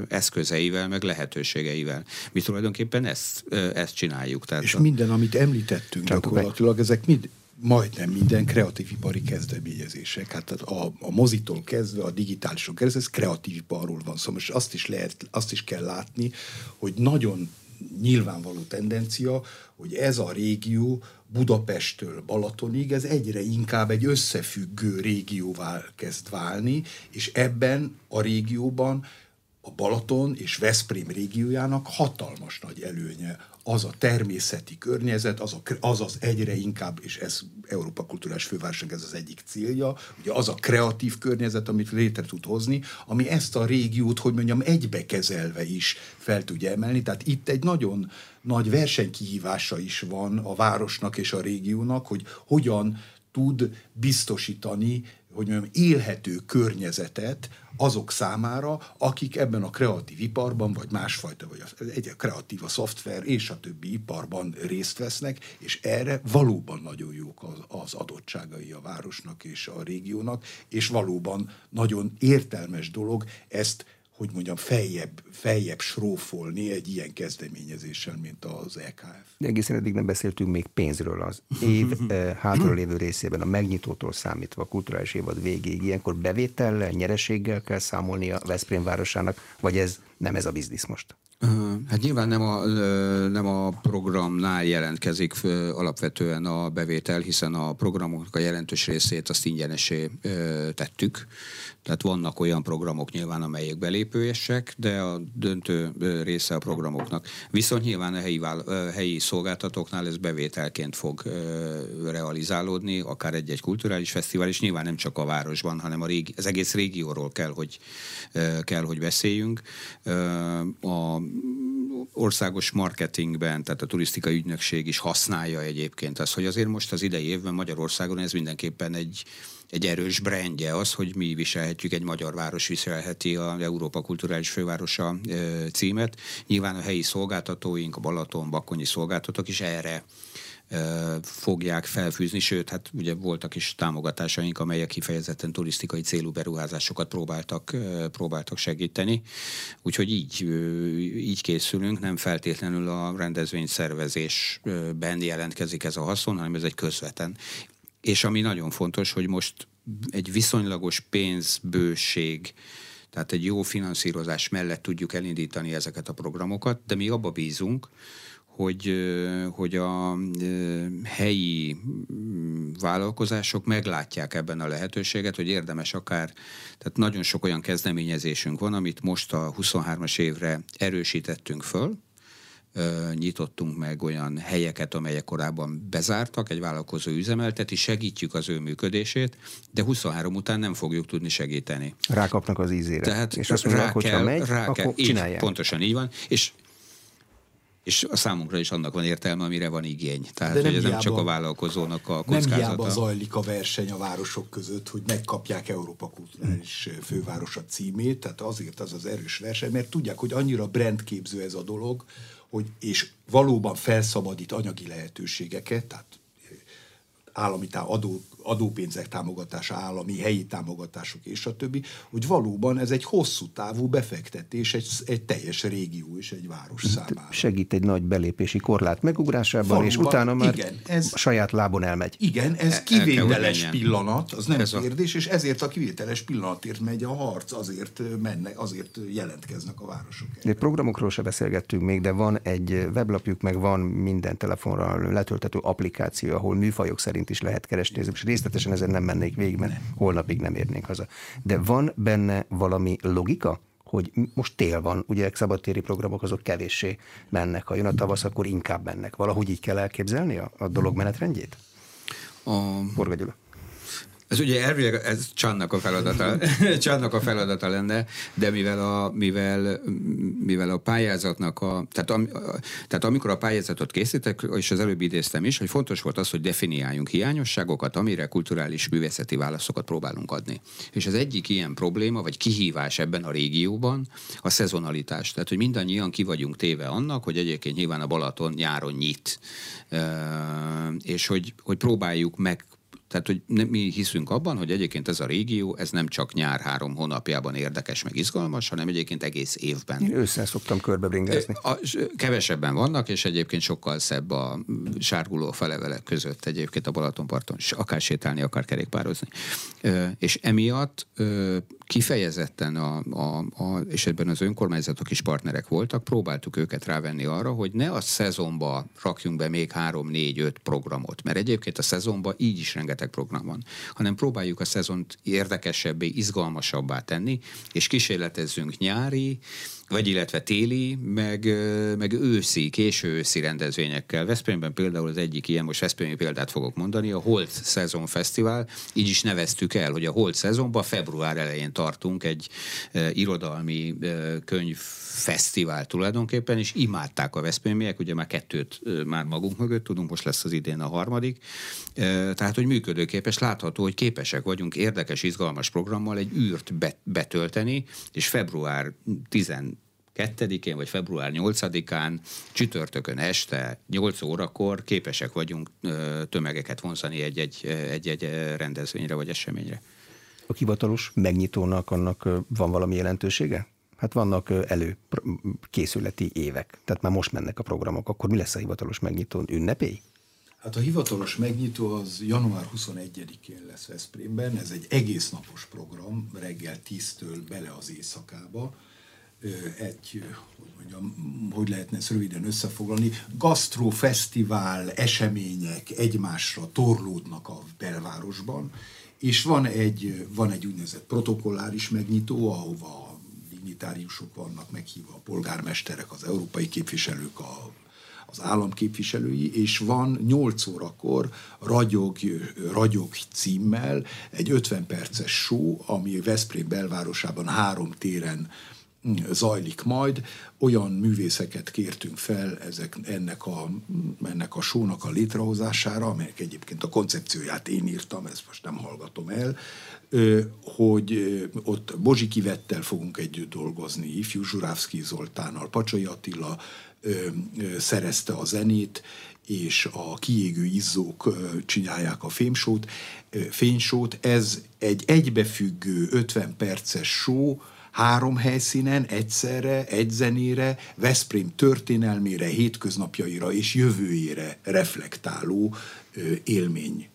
[0.08, 2.04] eszközeivel, meg lehetőségeivel.
[2.32, 4.44] Mi tulajdonképpen ezt, ezt csináljuk.
[4.44, 4.80] Tehát és a...
[4.80, 7.28] minden, amit említettünk gyakorlatilag, ezek mind
[7.64, 10.32] majdnem minden kreatív ipari kezdeményezések.
[10.32, 14.20] Hát a, a mozitól kezdve, a digitálison kezdve, ez kreatív iparról van szó.
[14.20, 16.32] Szóval most azt is, lehet, azt is kell látni,
[16.78, 17.50] hogy nagyon
[18.00, 19.42] nyilvánvaló tendencia,
[19.76, 27.30] hogy ez a régió Budapesttől Balatonig, ez egyre inkább egy összefüggő régióvá kezd válni, és
[27.34, 29.04] ebben a régióban
[29.66, 36.00] a Balaton és Veszprém régiójának hatalmas nagy előnye az a természeti környezet, az, a, az
[36.00, 40.54] az egyre inkább, és ez Európa Kulturális Fővárosnak ez az egyik célja, ugye az a
[40.54, 46.44] kreatív környezet, amit létre tud hozni, ami ezt a régiót, hogy mondjam, egybekezelve is fel
[46.44, 47.02] tudja emelni.
[47.02, 48.10] Tehát itt egy nagyon
[48.42, 52.98] nagy versenykihívása is van a városnak és a régiónak, hogy hogyan
[53.32, 55.04] tud biztosítani
[55.34, 61.62] hogy mondjam, élhető környezetet azok számára, akik ebben a kreatív iparban, vagy másfajta, vagy
[61.94, 67.42] egy kreatív a szoftver és a többi iparban részt vesznek, és erre valóban nagyon jók
[67.42, 73.84] az, az adottságai a városnak és a régiónak, és valóban nagyon értelmes dolog ezt
[74.16, 79.28] hogy mondjam, feljebb, feljebb srófolni egy ilyen kezdeményezéssel, mint az EKF.
[79.38, 84.62] De egészen eddig nem beszéltünk még pénzről az év eh, hátralévő részében, a megnyitótól számítva
[84.62, 85.82] a kulturális évad végéig.
[85.82, 91.16] Ilyenkor bevétellel, nyereséggel kell számolni a Veszprém városának, vagy ez nem ez a biznisz most?
[91.88, 92.64] Hát nyilván nem a,
[93.28, 100.10] nem a programnál jelentkezik alapvetően a bevétel, hiszen a programoknak a jelentős részét azt ingyenesé
[100.74, 101.26] tettük.
[101.84, 107.26] Tehát vannak olyan programok nyilván, amelyek belépőesek, de a döntő része a programoknak.
[107.50, 108.40] Viszont nyilván a helyi,
[108.94, 111.22] helyi szolgáltatóknál ez bevételként fog
[112.04, 116.46] realizálódni, akár egy-egy kulturális fesztivál, és nyilván nem csak a városban, hanem a régi, az
[116.46, 117.78] egész régióról kell, hogy,
[118.62, 119.60] kell, hogy beszéljünk.
[120.80, 121.20] A
[122.12, 127.26] országos marketingben, tehát a turisztikai ügynökség is használja egyébként ezt, hogy azért most az idei
[127.26, 129.24] évben Magyarországon ez mindenképpen egy,
[129.70, 135.16] egy erős brandje az, hogy mi viselhetjük, egy magyar város viselheti a Európa Kulturális Fővárosa
[135.72, 136.20] címet.
[136.46, 140.04] Nyilván a helyi szolgáltatóink, a Balaton, Bakonyi szolgáltatók is erre
[141.22, 147.76] fogják felfűzni, sőt, hát ugye voltak is támogatásaink, amelyek kifejezetten turisztikai célú beruházásokat próbáltak,
[148.12, 149.22] próbáltak segíteni.
[149.82, 150.42] Úgyhogy így,
[151.16, 157.36] így készülünk, nem feltétlenül a rendezvény szervezésben jelentkezik ez a haszon, hanem ez egy közvetlen.
[158.04, 159.68] És ami nagyon fontos, hogy most
[160.08, 162.54] egy viszonylagos pénzbőség,
[163.10, 167.88] tehát egy jó finanszírozás mellett tudjuk elindítani ezeket a programokat, de mi abba bízunk,
[168.46, 168.94] hogy,
[169.50, 170.16] hogy a
[171.04, 171.76] helyi
[172.12, 176.32] mm, vállalkozások meglátják ebben a lehetőséget, hogy érdemes akár,
[176.78, 181.98] tehát nagyon sok olyan kezdeményezésünk van, amit most a 23-as évre erősítettünk föl,
[183.14, 189.36] nyitottunk meg olyan helyeket, amelyek korábban bezártak, egy vállalkozó üzemelteti, segítjük az ő működését,
[189.70, 191.94] de 23 után nem fogjuk tudni segíteni.
[192.08, 193.00] Rákapnak az ízére.
[193.00, 196.52] Tehát és azt mondják, rá kell, megy, rá kell, így, pontosan így van, és
[197.84, 200.26] és a számunkra is annak van értelme, amire van igény.
[200.34, 202.56] Tehát, hogy ez nem csak a vállalkozónak a kockázata.
[202.56, 208.40] Nem hiába zajlik a verseny a városok között, hogy megkapják Európa kulturális fővárosa címét, tehát
[208.40, 212.04] azért az az erős verseny, mert tudják, hogy annyira brandképző ez a dolog,
[212.54, 216.18] hogy, és valóban felszabadít anyagi lehetőségeket, tehát
[217.32, 223.46] állami adó, adópénzek támogatása, állami, helyi támogatások és a többi, hogy valóban ez egy hosszú
[223.48, 227.28] távú befektetés egy, egy teljes régió és egy város számára.
[227.30, 231.84] Segít egy nagy belépési korlát megugrásában, valóban, és utána már igen, ez, a saját lábon
[231.84, 232.16] elmegy.
[232.18, 235.18] Igen, ez kivételes pillanat, az nem ez kérdés, a...
[235.18, 240.28] és ezért a kivételes pillanatért megy a harc, azért mennek, azért jelentkeznek a városok.
[240.42, 246.34] De programokról se beszélgettünk még, de van egy weblapjuk, meg van minden telefonra letöltető applikáció,
[246.34, 250.54] ahol műfajok szerint is lehet keresni, és részletesen ezen nem mennék végig, mert holnapig nem
[250.54, 251.06] érnénk haza.
[251.42, 253.60] De van benne valami logika?
[253.84, 258.46] hogy most tél van, ugye szabadtéri programok azok kevéssé mennek, ha jön a tavasz, akkor
[258.46, 259.16] inkább mennek.
[259.16, 261.56] Valahogy így kell elképzelni a, a dolog menetrendjét?
[262.44, 262.52] A...
[262.94, 263.34] Forga Gyula.
[264.28, 266.38] Ez ugye elvileg ez Csannak a feladata,
[266.78, 269.80] Csannak a feladata lenne, de mivel a, mivel,
[270.38, 272.28] mivel a pályázatnak a tehát, am,
[272.88, 276.40] tehát amikor a pályázatot készítek, és az előbb idéztem is, hogy fontos volt az, hogy
[276.40, 280.60] definiáljunk hiányosságokat, amire kulturális művészeti válaszokat próbálunk adni.
[280.92, 284.08] És az egyik ilyen probléma, vagy kihívás ebben a régióban
[284.40, 285.32] a szezonalitás.
[285.32, 289.38] Tehát, hogy mindannyian ki vagyunk téve annak, hogy egyébként nyilván a Balaton nyáron nyit,
[291.02, 292.64] és hogy, hogy próbáljuk meg
[293.14, 296.94] tehát, hogy mi hiszünk abban, hogy egyébként ez a régió, ez nem csak nyár három
[296.94, 300.02] hónapjában érdekes, meg izgalmas, hanem egyébként egész évben.
[300.02, 301.54] Én ősszel szoktam körbebringázni.
[302.16, 304.58] Kevesebben vannak, és egyébként sokkal szebb a
[304.98, 309.28] sárguló felevelek között egyébként a Balatonparton, akár sétálni, akár kerékpározni.
[310.18, 311.06] És emiatt
[311.86, 317.52] kifejezetten, a, a, a, és ebben az önkormányzatok is partnerek voltak, próbáltuk őket rávenni arra,
[317.52, 322.34] hogy ne a szezonba rakjunk be még három, négy, öt programot, mert egyébként a szezonban
[322.36, 327.38] így is rengeteg program van, hanem próbáljuk a szezont érdekesebbé, izgalmasabbá tenni,
[327.72, 329.38] és kísérletezzünk nyári,
[329.88, 331.44] vagy illetve téli, meg,
[331.98, 334.24] meg őszi, késő őszi rendezvényekkel.
[334.24, 339.08] Veszprémben például az egyik ilyen, most Veszprémi példát fogok mondani, a Holt Szezon Fesztivál, így
[339.08, 342.48] is neveztük el, hogy a Holt Szezonban február elején tartunk egy
[342.92, 349.58] e, irodalmi e, könyvfesztivál tulajdonképpen, és imádták a Veszprémiek, ugye már kettőt e, már magunk
[349.58, 351.44] mögött tudunk, most lesz az idén a harmadik,
[351.94, 356.72] e, tehát hogy működőképes, látható, hogy képesek vagyunk érdekes, izgalmas programmal egy űrt
[357.02, 358.92] betölteni, és február
[359.28, 359.50] 10
[360.14, 362.18] 2-én vagy február 8-án
[362.52, 365.70] csütörtökön este 8 órakor képesek vagyunk
[366.28, 369.82] tömegeket vonzani egy-egy, rendezvényre vagy eseményre.
[370.46, 373.66] A hivatalos megnyitónak annak van valami jelentősége?
[373.96, 378.08] Hát vannak előkészületi évek, tehát már most mennek a programok.
[378.08, 379.44] Akkor mi lesz a hivatalos megnyitón?
[379.50, 380.00] Ünnepély?
[380.58, 384.56] Hát a hivatalos megnyitó az január 21-én lesz Veszprémben.
[384.56, 388.74] Ez egy egész napos program, reggel 10-től bele az éjszakába
[389.78, 390.24] egy,
[390.56, 391.14] hogy mondjam,
[391.50, 398.70] hogy lehetne ezt röviden összefoglalni, gasztrofesztivál események egymásra torlódnak a belvárosban,
[399.18, 403.18] és van egy, van egy úgynevezett protokolláris megnyitó, ahova
[403.50, 407.72] dignitáriusok vannak meghívva, a polgármesterek, az európai képviselők, a,
[408.26, 411.30] az államképviselői, és van 8 órakor
[411.60, 412.16] ragyog,
[412.72, 418.50] ragyog címmel egy 50 perces show, ami Veszprém belvárosában három téren
[419.30, 420.22] zajlik majd.
[420.58, 423.70] Olyan művészeket kértünk fel ezek, ennek, a,
[424.24, 429.28] ennek a sónak a létrehozására, amelyek egyébként a koncepcióját én írtam, ezt most nem hallgatom
[429.28, 429.56] el,
[430.64, 436.58] hogy ott Bozsi Vettel fogunk együtt dolgozni, ifjú Zsurávszki Zoltánnal, Pacsai Attila
[437.78, 439.02] szerezte a zenét,
[439.46, 441.36] és a kiégő izzók
[441.66, 442.90] csinálják a fémsót,
[443.50, 444.18] fénysót.
[444.20, 447.56] Ez egy egybefüggő 50 perces show,
[447.94, 455.74] három helyszínen egyszerre, egy zenére, Veszprém történelmére, hétköznapjaira és jövőjére reflektáló
[456.44, 457.08] élmény,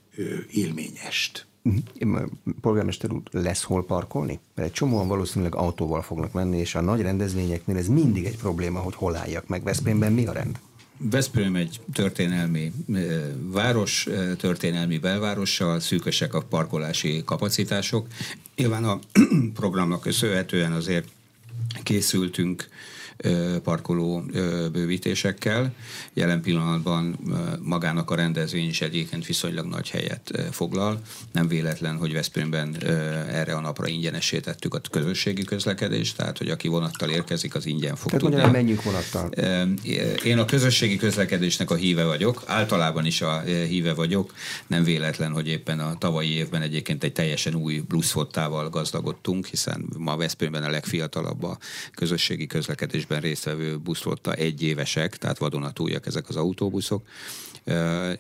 [0.52, 1.48] élményest.
[1.62, 2.24] Mhm.
[2.62, 4.40] Polgármester úr, lesz hol parkolni?
[4.56, 8.80] Mert egy csomóan valószínűleg autóval fognak menni, és a nagy rendezvényeknél ez mindig egy probléma,
[8.80, 9.64] hogy hol álljak meg.
[9.64, 10.60] Veszprémben mi a rend?
[11.02, 12.72] Veszprém egy történelmi
[13.42, 18.08] város, történelmi belvárossal, szűkösek a parkolási kapacitások.
[18.56, 19.00] Nyilván a
[19.60, 21.08] programnak köszönhetően azért
[21.84, 22.70] készültünk
[23.64, 24.24] parkoló
[24.72, 25.74] bővítésekkel.
[26.14, 27.20] Jelen pillanatban
[27.62, 31.02] magának a rendezvény is egyébként viszonylag nagy helyet foglal.
[31.32, 32.76] Nem véletlen, hogy Veszprémben
[33.30, 38.12] erre a napra ingyenesítettük a közösségi közlekedést, tehát hogy aki vonattal érkezik, az ingyen fog
[38.12, 38.52] tehát tudni.
[38.52, 39.30] menjünk vonattal.
[40.24, 44.34] Én a közösségi közlekedésnek a híve vagyok, általában is a híve vagyok.
[44.68, 50.18] Nem véletlen, hogy éppen a tavalyi évben egyébként egy teljesen új pluszfottával gazdagodtunk, hiszen ma
[50.18, 51.58] Veszprémben a legfiatalabb a
[51.92, 57.08] közösségi közlekedés közlekedésben résztvevő buszflotta egyévesek, tehát vadonatújak ezek az autóbuszok.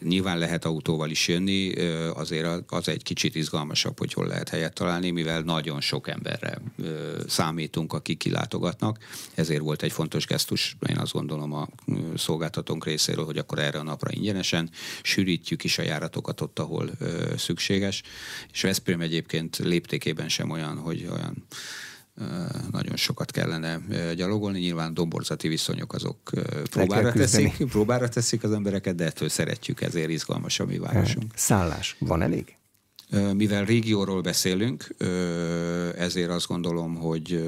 [0.01, 1.73] Nyilván lehet autóval is jönni,
[2.13, 6.61] azért az egy kicsit izgalmasabb, hogy hol lehet helyet találni, mivel nagyon sok emberre
[7.27, 8.97] számítunk, akik kilátogatnak.
[9.35, 11.67] Ezért volt egy fontos gesztus, én azt gondolom a
[12.17, 14.69] szolgáltatónk részéről, hogy akkor erre a napra ingyenesen
[15.01, 16.89] sűrítjük is a járatokat ott, ahol
[17.37, 18.03] szükséges.
[18.51, 21.45] És Veszprém egyébként léptékében sem olyan, hogy olyan
[22.71, 23.79] nagyon sokat kellene
[24.15, 24.59] gyalogolni.
[24.59, 26.17] Nyilván domborzati viszonyok azok
[26.69, 31.31] próbára teszik, próbára teszik az embereket, de ettől szeretjük, ezért izgalmas a mi városunk.
[31.35, 32.58] Szállás van elég?
[33.33, 34.95] Mivel régióról beszélünk,
[35.97, 37.43] ezért azt gondolom, hogy,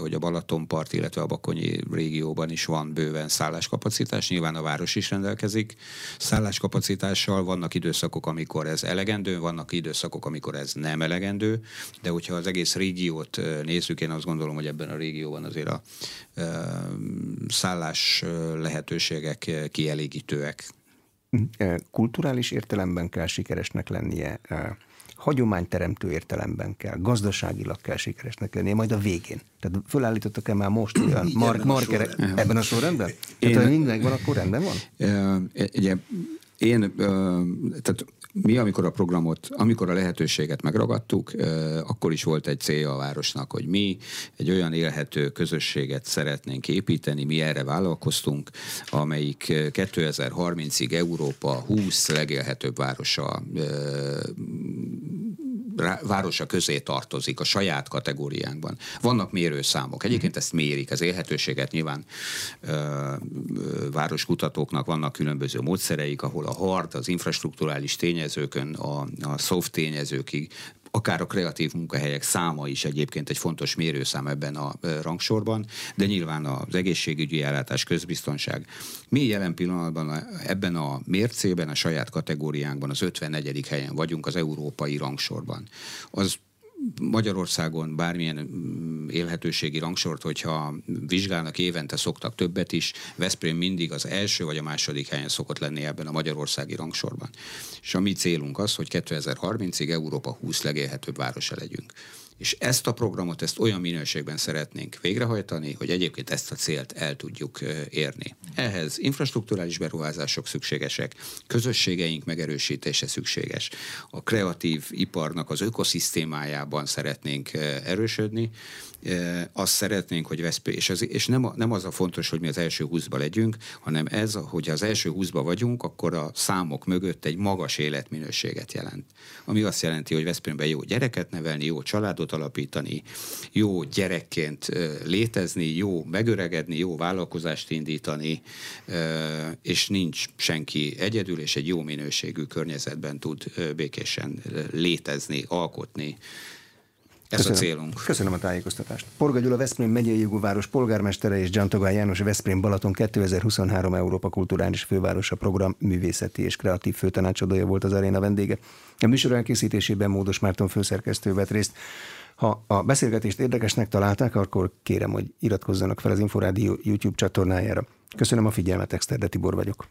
[0.00, 5.10] hogy a Balatonpart, illetve a Bakonyi régióban is van bőven szálláskapacitás, nyilván a város is
[5.10, 5.76] rendelkezik
[6.18, 11.60] szálláskapacitással, vannak időszakok, amikor ez elegendő, vannak időszakok, amikor ez nem elegendő,
[12.02, 15.82] de hogyha az egész régiót nézzük, én azt gondolom, hogy ebben a régióban azért a
[17.48, 18.24] szállás
[18.58, 20.68] lehetőségek kielégítőek.
[21.90, 24.40] Kulturális értelemben kell sikeresnek lennie
[25.20, 29.40] hagyományteremtő értelemben kell, gazdaságilag kell sikeresnek lennie, majd a végén.
[29.60, 33.10] Tehát fölállítottak-e már most olyan mark, markerek ebben a sorrendben?
[33.38, 34.76] Én, Tehát, ha minden van, akkor rendben van?
[35.74, 35.96] Ugye,
[36.58, 36.94] én,
[37.82, 41.32] tehát mi, amikor a programot, amikor a lehetőséget megragadtuk,
[41.86, 43.96] akkor is volt egy célja a városnak, hogy mi
[44.36, 48.50] egy olyan élhető közösséget szeretnénk építeni, mi erre vállalkoztunk,
[48.86, 53.42] amelyik 2030-ig Európa 20 legélhetőbb városa
[56.02, 58.78] városa közé tartozik a saját kategóriánkban.
[59.00, 60.04] Vannak mérőszámok.
[60.04, 62.04] Egyébként ezt mérik, az élhetőséget nyilván
[62.60, 63.14] ö,
[63.92, 70.52] városkutatóknak vannak különböző módszereik, ahol a hard, az infrastruktúrális tényezőkön, a, a soft tényezőkig
[70.90, 74.72] akár a kreatív munkahelyek száma is egyébként egy fontos mérőszám ebben a
[75.02, 75.66] rangsorban,
[75.96, 78.66] de nyilván az egészségügyi ellátás, közbiztonság.
[79.08, 83.68] Mi jelen pillanatban ebben a mércében, a saját kategóriánkban az 54.
[83.68, 85.68] helyen vagyunk az európai rangsorban.
[86.10, 86.36] Az
[87.00, 90.74] Magyarországon bármilyen mm, élhetőségi rangsort, hogyha
[91.06, 95.84] vizsgálnak évente, szoktak többet is, Veszprém mindig az első vagy a második helyen szokott lenni
[95.84, 97.28] ebben a magyarországi rangsorban.
[97.82, 101.92] És a mi célunk az, hogy 2030-ig Európa 20 legélhetőbb városa legyünk.
[102.40, 107.16] És ezt a programot, ezt olyan minőségben szeretnénk végrehajtani, hogy egyébként ezt a célt el
[107.16, 107.60] tudjuk
[107.90, 108.36] érni.
[108.54, 111.14] Ehhez infrastruktúrális beruházások szükségesek,
[111.46, 113.70] közösségeink megerősítése szükséges.
[114.10, 117.52] A kreatív iparnak az ökoszisztémájában szeretnénk
[117.84, 118.50] erősödni,
[119.52, 122.58] azt szeretnénk, hogy Veszprém, és, az, és nem, nem az a fontos, hogy mi az
[122.58, 127.36] első húszba legyünk, hanem ez, hogy az első húszba vagyunk, akkor a számok mögött egy
[127.36, 129.04] magas életminőséget jelent.
[129.44, 133.02] Ami azt jelenti, hogy Veszprémben jó gyereket nevelni, jó családot alapítani,
[133.52, 134.68] jó gyerekként
[135.04, 138.42] létezni, jó megöregedni, jó vállalkozást indítani,
[139.62, 143.44] és nincs senki egyedül, és egy jó minőségű környezetben tud
[143.76, 144.42] békésen
[144.72, 146.16] létezni, alkotni,
[147.30, 147.58] ez Köszönöm.
[147.58, 148.02] a célunk.
[148.04, 149.06] Köszönöm a tájékoztatást.
[149.16, 154.82] Porga Gyula Veszprém megyei jogú város polgármestere és Gyantogán János Veszprém Balaton 2023 Európa Kulturális
[154.82, 158.58] Fővárosa Program művészeti és kreatív főtanácsadója volt az aréna vendége.
[158.98, 161.72] A műsor elkészítésében Módos Márton főszerkesztő vett részt.
[162.34, 167.86] Ha a beszélgetést érdekesnek találták, akkor kérem, hogy iratkozzanak fel az Inforádió YouTube csatornájára.
[168.16, 169.86] Köszönöm a figyelmet, Exterde Tibor vagyok.